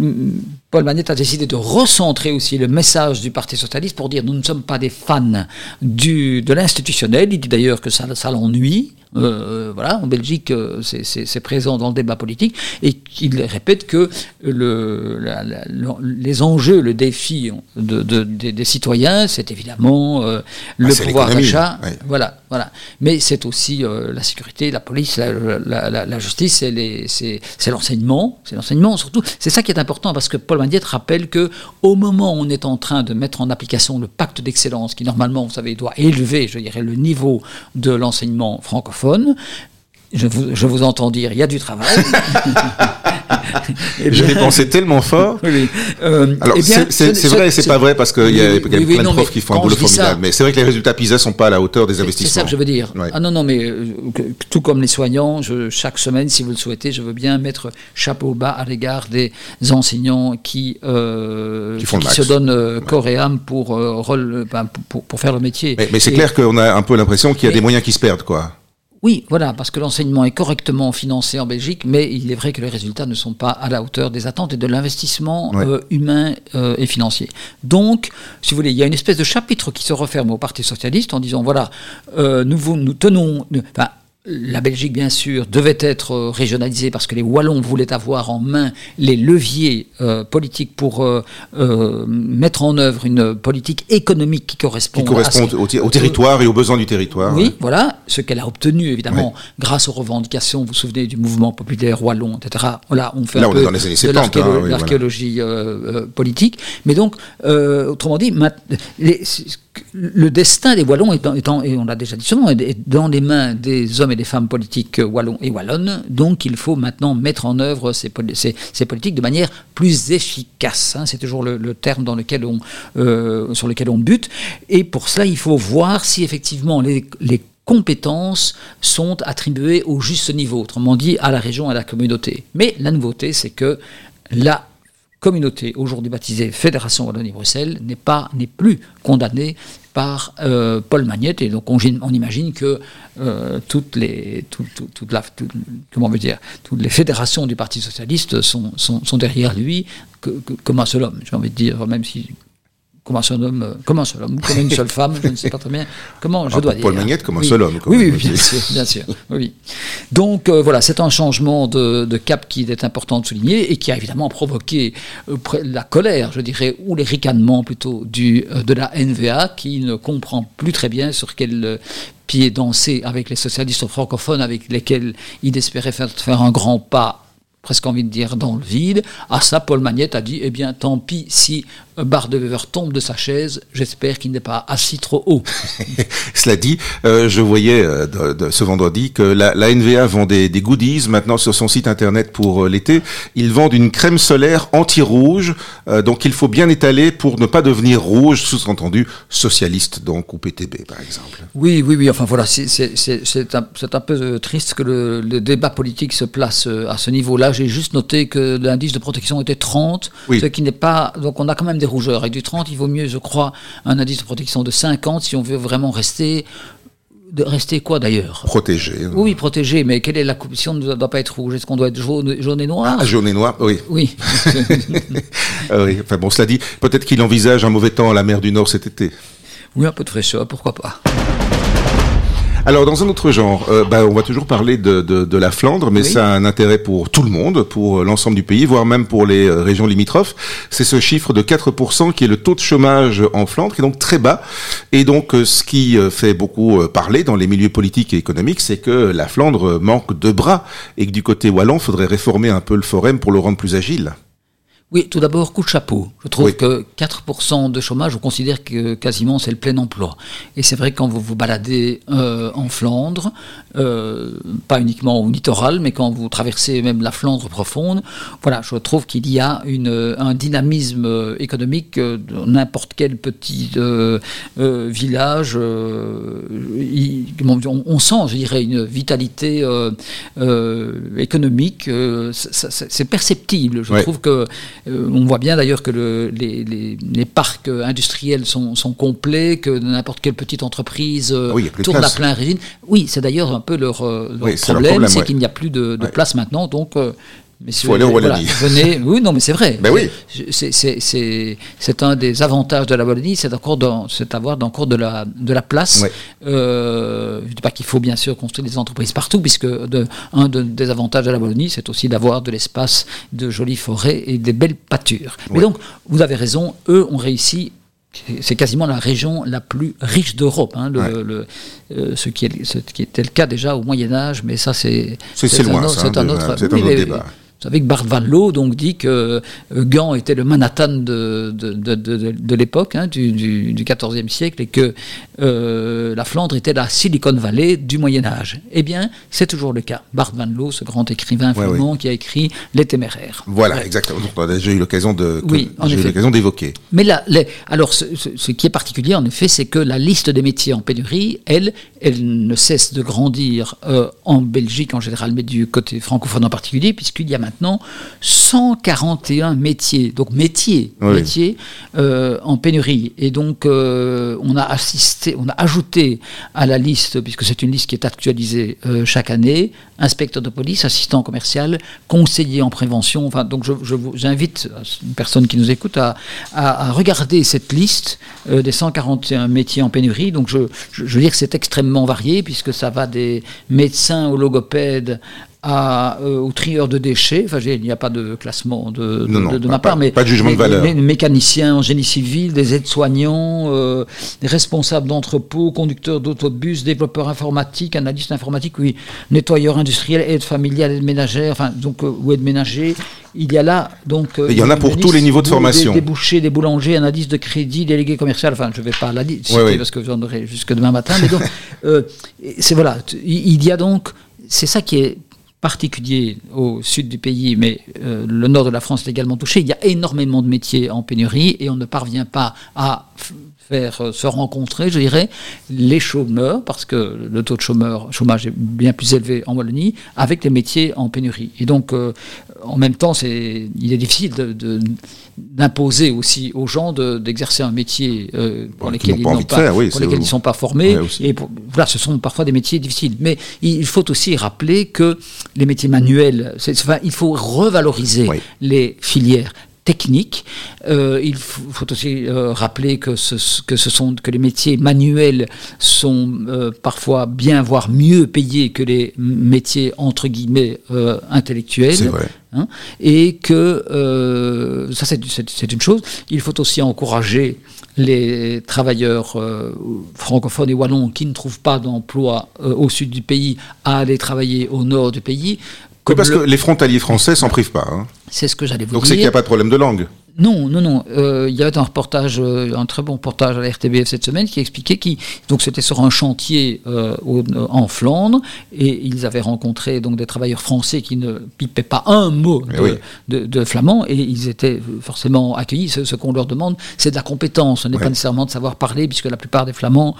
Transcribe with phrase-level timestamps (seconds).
[0.71, 4.35] Paul Manette a décidé de recentrer aussi le message du Parti socialiste pour dire nous
[4.35, 5.47] ne sommes pas des fans
[5.81, 7.33] du, de l'institutionnel.
[7.33, 8.93] Il dit d'ailleurs que ça, ça l'ennuie.
[9.17, 14.11] Euh, voilà, en Belgique, euh, c'est présent dans le débat politique, et qu'il répète que
[14.43, 15.21] le,
[16.03, 20.41] les enjeux, le défi de, des, citoyens, c'est évidemment euh,
[20.77, 22.71] le ah, pouvoir d'achat, voilà, voilà.
[23.01, 26.65] Mais c'est aussi la sécurité, la police, la, justice,
[27.07, 29.23] c'est l'enseignement, c'est l'enseignement surtout.
[29.39, 31.51] C'est ça qui est important parce que Paul Rappelle que
[31.83, 35.05] au moment où on est en train de mettre en application le pacte d'excellence, qui
[35.05, 37.43] normalement, vous savez, doit élever, je dirais, le niveau
[37.75, 39.35] de l'enseignement francophone
[40.13, 41.89] je vous entends dire, il y a du travail.
[44.05, 45.38] Eh je l'ai pensé tellement fort.
[46.02, 49.08] Euh, Alors, eh c'est vrai et c'est pas vrai parce qu'il y a, plein de
[49.08, 50.20] profs qui font un boulot formidable.
[50.20, 52.28] mais c'est vrai que les résultats PISA sont pas à la hauteur des investissements.
[52.28, 52.93] C'est ça que je veux dire.
[53.12, 53.87] Ah non, non, mais euh,
[54.50, 57.70] tout comme les soignants, je, chaque semaine, si vous le souhaitez, je veux bien mettre
[57.94, 59.32] chapeau bas à l'égard des
[59.70, 63.81] enseignants qui, euh, qui, se donnent corps et âme pour,
[64.88, 65.76] pour, pour, faire le métier.
[65.93, 67.99] Mais, c'est clair qu'on a un peu l'impression qu'il y a des moyens qui se
[67.99, 68.52] perdent, quoi.
[69.02, 72.60] Oui, voilà, parce que l'enseignement est correctement financé en Belgique, mais il est vrai que
[72.60, 76.34] les résultats ne sont pas à la hauteur des attentes et de l'investissement euh, humain
[76.54, 77.28] euh, et financier.
[77.62, 78.10] Donc,
[78.43, 80.62] si vous voulez, il y a une espèce de chapitre qui se referme au Parti
[80.62, 81.70] socialiste en disant voilà,
[82.16, 83.46] euh, nous, nous tenons,
[84.26, 88.40] la Belgique, bien sûr, devait être euh, régionalisée parce que les Wallons voulaient avoir en
[88.40, 91.23] main les leviers euh, politiques pour euh,
[92.08, 97.34] mettre en œuvre une politique économique qui correspond, au, territoire et aux besoins du territoire.
[97.34, 101.53] Oui, voilà, ce qu'elle a obtenu, évidemment, grâce aux revendications, vous vous souvenez du mouvement
[101.53, 102.65] populaire wallon, etc.
[102.91, 105.41] Là, on fait un peu de hein, l'archéologie
[106.15, 106.58] politique.
[106.84, 108.34] Mais donc, autrement dit,
[108.98, 109.22] les,
[109.93, 113.55] le destin des Wallons, étant, et on l'a déjà dit souvent, est dans les mains
[113.55, 116.03] des hommes et des femmes politiques wallons et wallonnes.
[116.08, 120.96] Donc il faut maintenant mettre en œuvre ces, politiques de manière plus efficace.
[120.96, 121.06] Hein.
[121.06, 122.58] C'est toujours le, terme dans lequel on,
[122.96, 124.29] euh, sur lequel on bute.
[124.69, 127.05] Et pour cela, il faut voir si effectivement les,
[127.65, 132.44] compétences sont attribuées au juste niveau, autrement dit à la région, à la communauté.
[132.55, 133.81] Mais la nouveauté, c'est que
[134.31, 134.69] la
[135.20, 139.56] communauté, aujourd'hui baptisée Fédération Wallonie-Bruxelles, n'est pas, n'est plus condamnée
[139.94, 142.81] par euh, Paul Magnette, et donc on, imagine que
[143.19, 144.69] euh, toutes les, toutes
[146.79, 148.73] les fédérations du Parti socialiste sont,
[149.15, 149.87] derrière lui,
[150.65, 152.29] comme un seul homme, j'ai envie de dire, même si
[153.06, 155.36] comment un seul homme, euh, comment un seul homme, comme une seule femme, je ne
[155.36, 155.86] sais pas très bien
[156.20, 156.82] comment je ah, dois dire.
[156.82, 157.79] Paul Magnette comme un seul homme.
[157.86, 159.05] oui, oui, bien sûr, bien sûr.
[159.31, 159.53] Oui.
[160.10, 163.93] Donc euh, voilà, c'est un changement de, cap qui est important de souligner et qui
[163.93, 164.93] a évidemment provoqué
[165.29, 169.94] euh, la colère, je dirais, ou les ricanements plutôt du, de la NVA qui ne
[169.94, 171.79] comprend plus très bien sur quel
[172.27, 177.22] pied danser avec les socialistes francophones avec lesquels il espérait faire, faire un grand pas
[177.67, 179.03] presque envie de dire dans le vide.
[179.29, 181.67] À ça, Paul Magnette a dit, eh bien, tant pis si
[182.05, 185.43] Bar de Wever tombe de sa chaise, j'espère qu'il n'est pas assis trop haut.
[186.34, 191.38] Cela dit, euh, je voyais euh, ce vendredi que la, NVA vend des, goodies maintenant
[191.38, 193.03] sur son site internet pour euh, l'été.
[193.34, 195.55] Ils vendent une crème solaire anti-rouge,
[196.05, 200.84] donc il faut bien étaler pour ne pas devenir rouge, sous-entendu socialiste donc ou PTB
[200.86, 201.43] par exemple.
[201.55, 202.10] Oui, oui, oui.
[202.10, 206.96] Enfin voilà, c'est un, un, peu triste que le, le, débat politique se place à
[206.96, 207.53] ce niveau-là.
[207.53, 211.12] J'ai juste noté que l'indice de protection était 30, ce qui n'est pas.
[211.20, 212.20] Donc on a quand même des rougeurs.
[212.20, 213.52] Avec du 30, il vaut mieux, je crois,
[213.84, 216.44] un indice de protection de 50 si on veut vraiment rester
[217.32, 218.43] de rester quoi d'ailleurs?
[218.46, 219.06] Protégé.
[219.12, 221.76] Oui, protégé, mais quelle est la Si on ne doit pas être rouge, est-ce qu'on
[221.76, 222.98] doit être jaune, jaune et noir?
[223.00, 223.78] Ah, jaune et noir, oui.
[223.88, 224.16] Oui.
[225.69, 225.98] Ah oui.
[226.00, 228.69] Enfin bon, cela dit, peut-être qu'il envisage un mauvais temps à la mer du Nord
[228.69, 229.10] cet été.
[229.74, 231.00] Oui, un peu de fraîcheur, pourquoi pas.
[232.69, 235.53] Alors, dans un autre genre, euh, bah, on va toujours parler de, de, de la
[235.53, 238.85] Flandre, mais ça a un intérêt pour tout le monde, pour l'ensemble du pays, voire
[238.85, 240.35] même pour les euh, régions limitrophes.
[240.69, 243.85] C'est ce chiffre de 4% qui est le taux de chômage en Flandre, qui est
[243.85, 244.43] donc très bas.
[244.91, 248.79] Et donc, euh, ce qui fait beaucoup parler dans les milieux politiques et économiques, c'est
[248.79, 250.65] que la Flandre manque de bras
[250.99, 253.56] et que du côté wallon, il faudrait réformer un peu le forum pour le rendre
[253.56, 254.13] plus agile.
[254.93, 256.12] Oui, tout d'abord, coup de chapeau.
[256.22, 260.16] Je trouve que 4% de chômage, on considère que quasiment c'est le plein emploi.
[260.56, 263.32] Et c'est vrai que quand vous vous baladez euh, en Flandre,
[263.74, 264.38] euh,
[264.69, 268.00] pas uniquement au littoral, mais quand vous traversez même la Flandre profonde,
[268.44, 274.20] voilà, je trouve qu'il y a une, un dynamisme économique dans n'importe quel petit euh,
[274.56, 275.56] village.
[275.56, 276.28] on,
[277.98, 279.69] sent, je dirais, une vitalité
[281.16, 281.90] économique.
[282.32, 283.82] c'est perceptible.
[283.82, 284.46] Je trouve que
[284.88, 290.62] euh, on voit bien d'ailleurs que les, parcs industriels sont, complets, que n'importe quelle petite
[290.62, 291.52] entreprise euh,
[291.82, 292.58] tourne à plein régime.
[292.86, 296.34] Oui, c'est d'ailleurs un peu leur, euh, problème, c'est qu'il n'y a plus de, place
[296.34, 296.69] maintenant.
[296.69, 296.94] Donc,
[297.65, 298.44] il faut aller en Wallonie.
[298.44, 299.79] venez, oui, non, mais c'est vrai.
[299.81, 300.10] Ben oui.
[300.29, 306.05] C'est un des avantages de la Wallonie, c'est d'avoir encore de la, de la place.
[306.46, 310.06] Euh, je ne dis pas qu'il faut bien sûr construire des entreprises partout, puisque de,
[310.32, 314.39] un des avantages de la Wallonie, c'est aussi d'avoir de l'espace, de jolies forêts et
[314.39, 315.36] des belles pâtures.
[315.51, 317.72] Mais donc, vous avez raison, eux ont réussi
[318.41, 321.44] c'est quasiment la région la plus riche d'Europe, hein, euh,
[322.17, 325.84] ce, qui était le cas déjà au Moyen Âge, mais ça c'est c'est un, un,
[325.84, 326.55] autre,
[326.94, 327.27] débat.
[327.58, 329.08] Vous savez que Bart Van Loo donc, dit que
[329.72, 331.94] euh, Gand était le Manhattan de, de, de,
[332.32, 333.84] de, l'époque, hein, du, du,
[334.29, 334.94] siècle, et que
[335.41, 338.60] euh, la Flandre était la Silicon Valley du Moyen-Âge.
[338.72, 340.03] Eh bien, c'est toujours le cas.
[340.13, 343.43] Bart Van Loo, ce grand écrivain flamand qui a écrit Les Téméraires.
[343.46, 344.20] Voilà, exactement.
[344.20, 346.75] Donc, on a déjà eu l'occasion d'évoquer.
[346.93, 350.29] Mais là, les, alors, ce, ce, qui est particulier, en effet, c'est que la liste
[350.29, 351.72] des métiers en pénurie, elle,
[352.03, 356.51] elle ne cesse de grandir euh, en Belgique en général, mais du côté francophone en
[356.51, 357.81] particulier, puisqu'il y a maintenant
[358.20, 361.56] 141 métiers, donc métiers, métiers
[361.96, 363.12] euh, en pénurie.
[363.19, 366.20] Et donc, euh, on a assisté, on a ajouté
[366.55, 370.50] à la liste, puisque c'est une liste qui est actualisée euh, chaque année, inspecteur de
[370.50, 373.26] police, assistant commercial, conseiller en prévention.
[373.26, 373.65] Enfin, donc,
[374.15, 374.69] j'invite
[375.03, 376.17] une personne qui nous écoute à,
[376.53, 380.32] à, regarder cette liste des 141 métiers en pénurie.
[380.32, 380.58] Donc, je,
[380.93, 385.20] je veux dire que c'est extrêmement varié, puisque ça va des médecins aux logopèdes
[385.63, 387.43] à, euh, aux trieurs de déchets.
[387.46, 390.51] Enfin, il n'y a pas de classement de, de, ma part, mais pas de jugement
[390.51, 390.84] de valeur.
[390.84, 394.05] Les, mécaniciens en génie civil, des aides-soignants, euh,
[394.41, 398.96] des responsables d'entrepôts, conducteurs d'autobus, développeurs informatiques, analystes informatiques, oui,
[399.31, 402.94] nettoyeurs industriels, aide familiale, aide ménagère, enfin donc euh, ou aide ménager.
[403.34, 404.41] Il y a là donc.
[404.48, 405.93] il y en a pour tous les niveaux de formation.
[405.93, 408.48] Des, bouchers, des boulangers, analystes de crédit, délégués commerciaux.
[408.51, 409.41] Enfin, je ne vais pas la dire
[409.77, 411.15] parce que j'en aurai jusque demain matin.
[411.20, 411.43] Mais donc,
[412.58, 414.08] c'est voilà, il y a donc,
[414.48, 415.19] c'est ça qui est
[415.67, 419.58] particulier au sud du pays, mais euh, le nord de la France est également touché.
[419.58, 423.11] Il y a énormément de métiers en pénurie et on ne parvient pas à
[423.69, 425.29] faire euh, se rencontrer, je dirais,
[425.70, 429.94] les chômeurs, parce que le taux de chômeur, chômage est bien plus élevé en Wallonie,
[430.17, 431.51] avec les métiers en pénurie.
[431.58, 432.13] Et donc, euh,
[432.63, 434.81] en même temps, c'est, il est difficile de,
[435.37, 440.13] d'imposer aussi aux gens d'exercer un métier euh, pour lesquels, ils, n'ont pas, pour lesquels
[440.15, 440.96] ils ne sont pas formés.
[441.20, 441.35] et
[441.73, 443.17] voilà, ce sont parfois des métiers difficiles.
[443.20, 445.19] Mais il faut aussi rappeler que
[445.56, 448.29] les métiers manuels, enfin, il faut revaloriser
[448.61, 449.53] les filières
[449.86, 450.44] technique.
[450.88, 455.46] Euh, il faut, aussi euh, rappeler que ce, que ce sont que les métiers manuels
[455.78, 460.81] sont euh, parfois bien voire mieux payés que les métiers entre guillemets
[461.31, 461.96] intellectuels.
[461.96, 462.28] C'est vrai.
[462.52, 462.69] Hein,
[463.00, 466.02] et que ça c'est une chose.
[466.31, 467.58] Il faut aussi encourager
[467.96, 469.36] les travailleurs
[470.14, 474.69] francophones et wallons qui ne trouvent pas d'emploi au sud du pays à aller travailler
[474.69, 475.58] au nord du pays
[476.08, 477.86] oui, parce que les frontaliers français s'en privent pas.
[477.90, 478.06] Hein.
[478.31, 478.99] C'est ce que j'allais vous dire.
[478.99, 480.06] Donc c'est qu'il n'y a pas de problème de langue.
[480.39, 481.05] Non, non, non.
[481.11, 484.25] Euh, il y avait un reportage, euh, un très bon reportage à la RTBF cette
[484.25, 485.17] semaine qui expliquait qui
[485.49, 487.17] donc c'était sur un chantier euh,
[487.71, 492.31] en Flandre et ils avaient rencontré donc des travailleurs français qui ne pipaient pas un
[492.31, 492.63] mot
[493.29, 495.89] de, de, flamand et ils étaient forcément accueillis.
[495.89, 497.83] Ce, qu'on leur demande, c'est de la compétence.
[497.83, 500.17] Ce n'est pas nécessairement de savoir parler puisque la plupart des flamands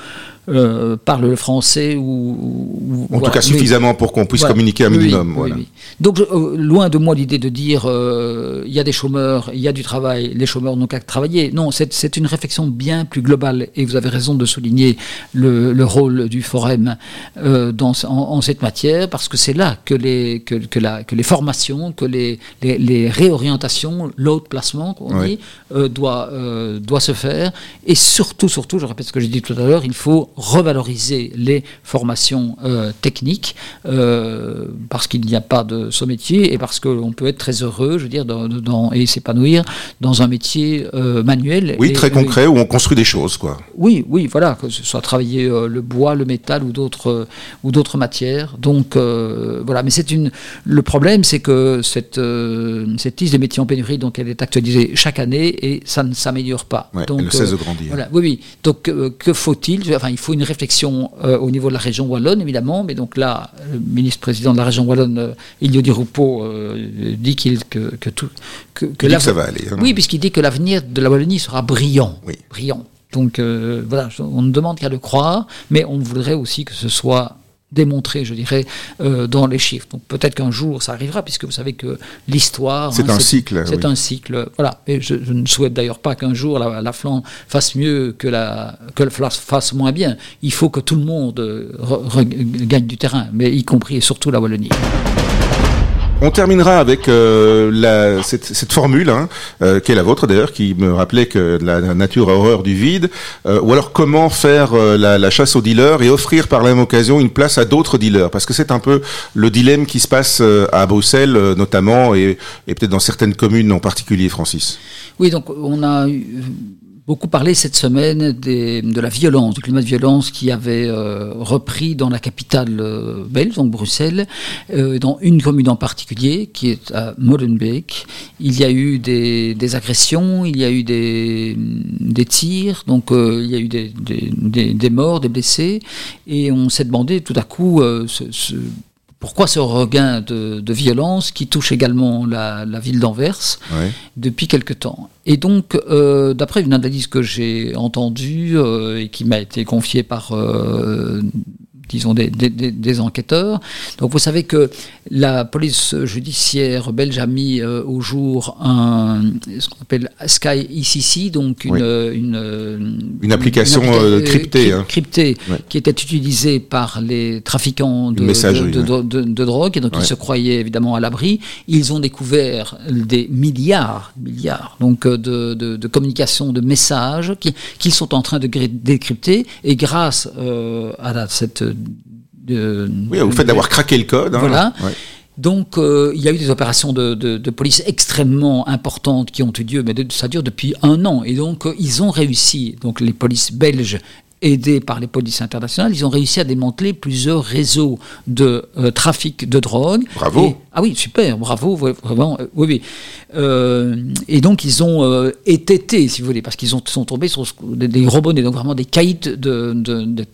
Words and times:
parlent 0.47 1.27
le 1.29 1.37
français 1.37 1.97
ou, 1.97 3.09
en 3.13 3.21
tout 3.21 3.31
cas 3.31 3.43
suffisamment 3.43 3.95
pour 3.95 4.13
qu'on 4.13 4.25
puisse 4.25 4.45
communiquer 4.45 4.87
un 4.87 4.91
minimum. 4.91 5.35
voilà. 5.37 5.57
Donc 6.01 6.21
loin 6.31 6.89
de 6.89 6.97
moi 6.99 7.15
l'idée 7.15 7.39
de 7.39 7.51
dire 7.51 7.87
il 8.67 8.73
y 8.73 8.81
a 8.81 8.85
des 8.85 8.93
chômeurs, 8.93 9.51
il 9.53 9.61
y 9.61 9.69
a 9.69 9.73
du 9.73 9.83
travail 9.83 10.27
les 10.35 10.47
chômeurs 10.47 10.77
n'ont 10.77 10.87
qu'à 10.87 11.01
travailler. 11.01 11.51
Non, 11.53 11.71
c'est 11.71 12.17
une 12.17 12.27
réflexion 12.27 12.67
bien 12.67 13.05
plus 13.05 13.23
globale, 13.23 13.69
et 13.75 13.85
vous 13.85 13.97
avez 13.97 14.09
raison 14.09 14.35
de 14.35 14.45
souligner 14.45 14.97
le, 15.35 15.85
rôle 15.85 16.29
du 16.29 16.43
Forum 16.43 16.97
euh, 17.37 17.73
dans, 17.73 17.93
en, 18.05 18.41
cette 18.41 18.63
matière, 18.63 19.09
parce 19.09 19.29
que 19.29 19.37
c'est 19.37 19.53
là 19.53 19.77
que 19.85 19.95
les, 19.95 20.41
que, 20.41 20.55
que, 20.57 21.15
les 21.15 21.23
formations, 21.23 21.93
que 21.93 22.05
les, 22.05 22.39
les, 22.63 23.09
réorientations, 23.09 24.11
l'autre 24.17 24.49
placement, 24.49 24.95
qu'on 24.95 25.23
dit, 25.23 25.39
euh, 25.75 25.89
doit, 25.89 26.29
euh, 26.33 26.79
doit 26.81 27.01
se 27.01 27.13
faire. 27.13 27.53
Et 27.87 27.95
surtout, 27.95 28.49
surtout, 28.49 28.79
je 28.79 28.87
répète 28.87 29.07
ce 29.07 29.13
que 29.13 29.21
j'ai 29.21 29.29
dit 29.29 29.43
tout 29.43 29.53
à 29.53 29.57
l'heure, 29.57 29.85
il 29.85 29.95
faut 29.95 30.31
revaloriser 30.37 31.33
les 31.37 31.63
formations 31.83 32.57
techniques, 33.01 33.55
parce 33.85 35.07
qu'il 35.07 35.25
n'y 35.25 35.37
a 35.37 35.41
pas 35.41 35.65
de 35.65 35.91
ce 35.91 36.05
métier, 36.05 36.53
et 36.53 36.59
parce 36.59 36.81
qu'on 36.81 37.13
peut 37.13 37.27
être 37.27 37.39
très 37.39 37.63
heureux, 37.63 37.86
je 37.93 38.05
veux 38.05 38.09
dire, 38.09 38.25
dans, 38.25 38.93
et 38.93 39.07
s'épanouir 39.07 39.65
dans 40.01 40.23
un 40.23 40.29
métier 40.29 40.87
euh, 40.95 41.23
manuel. 41.23 41.77
Oui, 41.79 41.93
très 41.93 42.11
concret, 42.11 42.47
où 42.47 42.57
on 42.59 42.67
construit 42.67 42.97
des 42.97 43.05
choses, 43.05 43.37
quoi. 43.37 43.59
Oui, 43.77 44.05
oui, 44.09 44.29
voilà, 44.31 44.57
que 44.61 44.69
ce 44.69 44.85
soit 44.85 45.01
travailler 45.01 45.45
euh, 45.45 45.69
le 45.69 45.81
bois, 45.81 46.15
le 46.15 46.25
métal 46.25 46.63
ou 46.63 46.73
d'autres 46.73 47.11
euh, 47.11 47.29
ou 47.63 47.73
d'autres 47.73 47.99
matières. 47.99 48.57
Donc 48.59 48.97
voilà, 48.97 49.83
mais 49.83 49.91
c'est 49.91 50.11
une. 50.11 50.31
Le 50.65 50.83
problème, 50.83 51.25
c'est 51.25 51.41
que 51.41 51.81
cette 51.83 52.21
cette 52.99 53.21
liste 53.21 53.33
des 53.33 53.39
métiers 53.39 53.61
en 53.61 53.67
pénurie, 53.67 53.99
donc 53.99 54.19
elle 54.19 54.29
est 54.29 54.43
actualisée 54.43 54.93
chaque 54.95 55.19
année 55.19 55.49
et 55.67 55.83
ça 55.85 56.03
ne 56.03 56.15
s'améliore 56.15 56.65
pas. 56.65 56.91
donc, 57.07 57.21
elle 57.21 57.27
ne 57.27 57.31
cesse 57.31 57.51
de 57.51 57.57
grandir. 57.57 57.89
Voilà, 57.89 58.09
oui, 58.13 58.21
oui. 58.21 58.41
Donc 58.63 58.83
que 59.19 59.33
faut-il 59.33 59.95
Enfin, 59.95 60.11
il 60.11 60.19
faut 60.19 60.35
une 60.35 60.43
réflexion 60.43 61.11
au 61.23 61.51
niveau 61.51 61.69
de 61.69 61.75
la 61.75 61.79
région 61.79 62.07
wallonne, 62.07 62.41
évidemment, 62.41 62.85
mais 62.85 62.95
donc 62.95 63.17
là, 63.17 63.51
le 63.73 63.79
ministre-président 63.79 64.53
de 64.53 64.59
la 64.59 64.65
région 64.65 64.85
wallonne, 64.85 65.35
Ilio 65.61 65.83
Di 65.83 65.91
Rupo, 65.91 66.45
dit 67.19 67.37
qu'il 67.37 67.59
que, 67.77 67.97
que 67.97 68.11
tout 68.11 68.29
que, 68.75 69.19
ça 69.19 69.33
va 69.33 69.45
aller. 69.45 69.67
Hein. 69.71 69.77
Oui, 69.81 69.95
puisqu'il 69.95 70.19
dit 70.19 70.31
que 70.31 70.41
l'avenir 70.41 70.83
de 70.83 71.01
la 71.01 71.11
Wallonie 71.11 71.39
sera 71.39 71.63
brillant. 71.63 72.19
Oui. 72.27 72.35
Brillant. 72.51 72.85
Donc 73.13 73.39
euh, 73.39 73.83
voilà, 73.89 74.09
on 74.19 74.43
ne 74.43 74.51
demande 74.51 74.79
qu'à 74.79 74.89
le 74.89 74.99
croire, 74.99 75.47
mais 75.71 75.85
on 75.85 75.99
voudrait 75.99 76.35
aussi 76.35 76.65
que 76.65 76.75
ce 76.75 76.89
soit 76.89 77.37
démontré, 77.73 78.25
je 78.25 78.35
dirais, 78.35 78.65
euh, 79.01 79.27
dans 79.27 79.47
les 79.47 79.59
chiffres. 79.59 79.87
Donc 79.91 80.03
peut-être 80.09 80.35
qu'un 80.35 80.51
jour 80.51 80.83
ça 80.83 80.93
arrivera, 80.93 81.23
puisque 81.23 81.45
vous 81.45 81.51
savez 81.51 81.73
que 81.73 81.99
l'histoire... 82.29 82.93
C'est 82.93 83.11
hein, 83.11 83.15
un 83.15 83.19
cycle. 83.19 83.65
C'est 83.67 83.85
un 83.85 83.95
cycle, 83.95 84.49
voilà. 84.57 84.83
Et 84.87 85.01
je, 85.01 85.15
ne 85.15 85.47
souhaite 85.47 85.73
d'ailleurs 85.73 85.99
pas 85.99 86.15
qu'un 86.15 86.35
jour 86.35 86.59
la, 86.59 86.81
la 86.81 86.93
Flandre 86.93 87.23
fasse 87.49 87.75
mieux 87.75 88.15
que 88.17 88.29
la, 88.29 88.79
que 88.95 89.03
la 89.03 89.31
fasse 89.31 89.73
moins 89.73 89.93
bien. 89.93 90.17
Il 90.43 90.53
faut 90.53 90.71
que 90.71 90.81
tout 90.81 90.97
le 90.97 91.05
monde 91.05 91.41
gagne 92.67 92.87
du 92.87 92.97
terrain, 92.97 93.29
mais 93.33 93.51
y 93.53 93.65
compris 93.65 93.97
et 93.97 94.01
surtout 94.01 94.31
la 94.31 94.41
Wallonie. 94.41 94.71
On 96.23 96.31
terminera 96.31 96.79
avec 96.79 97.09
euh, 97.09 97.71
la, 97.71 98.23
cette, 98.23 98.45
cette, 98.47 98.73
formule, 98.73 99.11
hein, 99.11 99.29
euh, 99.61 99.81
qui 99.81 99.93
est 99.93 99.95
la 99.95 100.03
vôtre 100.03 100.27
d'ailleurs, 100.27 100.53
qui 100.53 100.75
me 100.75 100.95
rappelait 100.95 101.27
que 101.27 101.59
la 101.61 101.95
nature 101.95 102.31
a 102.31 102.33
horreur 102.33 102.63
du 102.63 102.75
vide, 102.75 103.11
euh, 103.45 103.61
ou 103.61 103.75
alors 103.75 103.93
comment 103.93 104.31
faire 104.31 104.73
euh, 104.73 104.97
la, 104.97 105.19
la, 105.19 105.29
chasse 105.29 105.57
aux 105.57 105.61
dealers 105.61 106.01
et 106.01 106.09
offrir 106.09 106.49
par 106.49 106.63
la 106.63 106.71
même 106.71 106.79
occasion 106.79 107.21
une 107.21 107.29
place 107.29 107.59
à 107.59 107.67
d'autres 107.67 107.99
dealers, 107.99 108.31
parce 108.31 108.47
que 108.47 108.55
c'est 108.55 108.71
un 108.71 108.79
peu 108.79 109.03
le 109.35 109.51
dilemme 109.51 109.85
qui 109.85 110.01
se 110.01 110.09
passe 110.09 110.43
à 110.73 110.87
Bruxelles 110.87 111.55
notamment, 111.55 112.15
et, 112.15 112.39
et 112.67 112.75
peut-être 112.75 112.91
dans 112.91 112.99
certaines 112.99 113.35
communes 113.35 113.71
en 113.71 113.79
particulier, 113.79 114.31
Francis. 114.31 114.79
Oui, 115.19 115.29
donc 115.29 115.51
on 115.51 115.83
a 115.83 116.07
beaucoup 117.07 117.29
parlé 117.29 117.55
cette 117.55 117.77
semaine 117.77 118.33
de 118.33 119.01
la 119.01 119.09
violence, 119.09 119.55
du 119.55 119.61
climat 119.61 119.81
de 119.81 119.87
violence 119.87 120.33
qui 120.33 120.51
avait 120.51 120.87
euh, 120.89 121.33
repris 121.35 121.95
dans 121.95 122.09
la 122.09 122.19
capitale 122.19 122.81
euh, 122.81 123.25
belge, 123.31 123.55
donc 123.55 123.71
Bruxelles, 123.71 124.27
euh, 124.75 124.99
dans 124.99 125.19
une 125.21 125.41
commune 125.41 125.69
en 125.69 125.77
particulier, 125.77 126.49
qui 126.53 126.71
est 126.71 126.91
à 126.93 127.15
Molenbeek. 127.19 128.07
Il 128.41 128.59
y 128.59 128.65
a 128.65 128.71
eu 128.71 128.99
des, 128.99 129.75
agressions, 129.77 130.45
il 130.45 130.57
y 130.57 130.65
a 130.65 130.71
eu 130.71 130.83
des, 130.83 132.25
tirs, 132.25 132.83
donc 132.89 133.11
il 133.11 133.47
y 133.47 133.55
a 133.55 133.59
eu 133.59 133.69
des, 133.69 134.91
morts, 134.91 135.21
des 135.21 135.29
blessés, 135.29 135.81
et 136.27 136.51
on 136.51 136.69
s'est 136.69 136.85
demandé 136.85 137.21
tout 137.21 137.35
à 137.37 137.43
coup 137.43 137.83
ce 138.07 138.55
pourquoi 139.19 139.47
ce 139.47 139.59
regain 139.59 140.21
de, 140.21 140.73
violence 140.73 141.31
qui 141.31 141.47
touche 141.47 141.73
également 141.73 142.27
la, 142.27 142.65
ville 142.81 143.01
d'Anvers 143.01 143.59
depuis 144.17 144.47
quelque 144.47 144.75
temps? 144.75 145.09
Et 145.25 145.37
donc, 145.37 145.75
euh, 145.75 146.35
d'après 146.35 146.63
une 146.63 146.75
analyse 146.75 147.07
que 147.07 147.23
j'ai 147.23 147.75
entendue 147.77 148.57
euh, 148.57 149.01
et 149.01 149.09
qui 149.09 149.25
m'a 149.25 149.39
été 149.39 149.65
confiée 149.65 150.03
par 150.03 150.33
euh, 150.33 151.23
disons, 151.89 152.15
des, 152.15 152.29
des, 152.29 152.51
des, 152.51 153.01
enquêteurs. 153.01 153.61
Donc 153.99 154.13
vous 154.13 154.19
savez 154.19 154.43
que 154.43 154.71
la 155.11 155.45
police 155.45 155.95
judiciaire 156.05 156.93
belge 156.93 157.19
a 157.19 157.27
mis 157.27 157.61
euh, 157.61 157.83
au 157.85 158.01
jour 158.01 158.57
un, 158.61 159.23
ce 159.59 159.69
qu'on 159.69 159.83
appelle 159.83 160.11
Sky 160.27 160.67
ICC, 160.69 161.31
donc 161.31 161.65
une, 161.65 161.77
une, 161.77 163.19
une, 163.23 163.33
application 163.33 163.83
euh, 163.85 164.21
cryptée, 164.23 164.73
hein. 164.73 164.85
cryptée 164.89 165.37
qui 165.69 165.79
était 165.79 165.91
utilisée 165.91 166.59
par 166.59 167.01
les 167.01 167.41
trafiquants 167.43 168.11
de, 168.13 168.25
de, 168.25 169.23
de, 169.23 169.45
drogue, 169.45 169.77
et 169.77 169.81
donc 169.81 169.93
ils 169.97 170.05
se 170.05 170.15
croyaient 170.15 170.61
évidemment 170.61 170.95
à 170.95 171.01
l'abri. 171.01 171.41
Ils 171.69 171.93
ont 171.93 172.01
découvert 172.01 172.77
des 172.91 173.29
milliards, 173.31 174.13
milliards 174.21 174.77
donc 174.81 175.07
euh, 175.07 175.17
de, 175.17 175.87
communications, 175.87 176.53
de 176.53 176.61
messages 176.61 177.35
qu'ils 177.79 177.95
sont 177.95 178.15
en 178.15 178.23
train 178.23 178.39
de 178.39 178.47
décrypter, 178.47 179.47
et 179.63 179.77
grâce 179.77 180.29
à 180.99 181.27
cette 181.29 181.63
oui, 182.49 183.21
au 183.21 183.31
fait 183.31 183.45
d'avoir 183.45 183.69
craqué 183.69 183.99
le 183.99 184.05
code. 184.05 184.35
Hein. 184.35 184.39
voilà. 184.39 184.73
Donc, 185.39 185.77
euh, 185.77 186.13
il 186.15 186.23
y 186.23 186.29
a 186.29 186.33
eu 186.33 186.39
des 186.39 186.49
opérations 186.49 186.93
de, 186.93 187.51
police 187.51 187.83
extrêmement 187.87 188.67
importantes 188.69 189.31
qui 189.31 189.43
ont 189.43 189.53
eu 189.59 189.65
lieu, 189.65 189.83
mais 189.83 189.95
ça 190.11 190.29
dure 190.29 190.43
depuis 190.43 190.75
un 190.83 191.05
an. 191.05 191.23
Et 191.25 191.35
donc, 191.35 191.67
euh, 191.67 191.75
ils 191.79 192.03
ont 192.03 192.11
réussi, 192.11 192.77
donc 192.81 193.01
les 193.01 193.13
polices 193.13 193.53
belges 193.53 193.99
aidés 194.43 194.81
par 194.81 195.01
les 195.01 195.07
polices 195.07 195.41
internationales, 195.41 195.93
ils 195.95 196.05
ont 196.05 196.11
réussi 196.11 196.41
à 196.41 196.45
démanteler 196.45 196.93
plusieurs 196.93 197.43
réseaux 197.43 197.99
de 198.27 198.67
euh, 198.77 198.91
trafic 198.91 199.49
de 199.49 199.61
drogue. 199.61 200.05
Bravo. 200.15 200.57
ah 200.73 200.83
oui, 200.83 200.95
super, 200.95 201.39
bravo, 201.39 201.75
vraiment, 201.75 202.37
euh, 202.41 202.47
oui, 202.55 202.67
oui. 202.69 202.83
Euh, 203.35 203.97
et 204.29 204.41
donc 204.41 204.65
ils 204.65 204.83
ont 204.83 205.31
été, 205.47 206.09
si 206.09 206.21
vous 206.21 206.27
voulez, 206.27 206.43
parce 206.43 206.57
qu'ils 206.57 206.69
sont 206.69 207.05
tombés 207.05 207.29
sur 207.29 207.45
des, 207.63 207.89
des 207.89 208.07
robots, 208.07 208.33
donc 208.33 208.55
vraiment 208.55 208.75
des 208.75 208.85
caïds 208.85 209.15
de, 209.15 209.35
de, 209.35 210.05
de, 210.05 210.27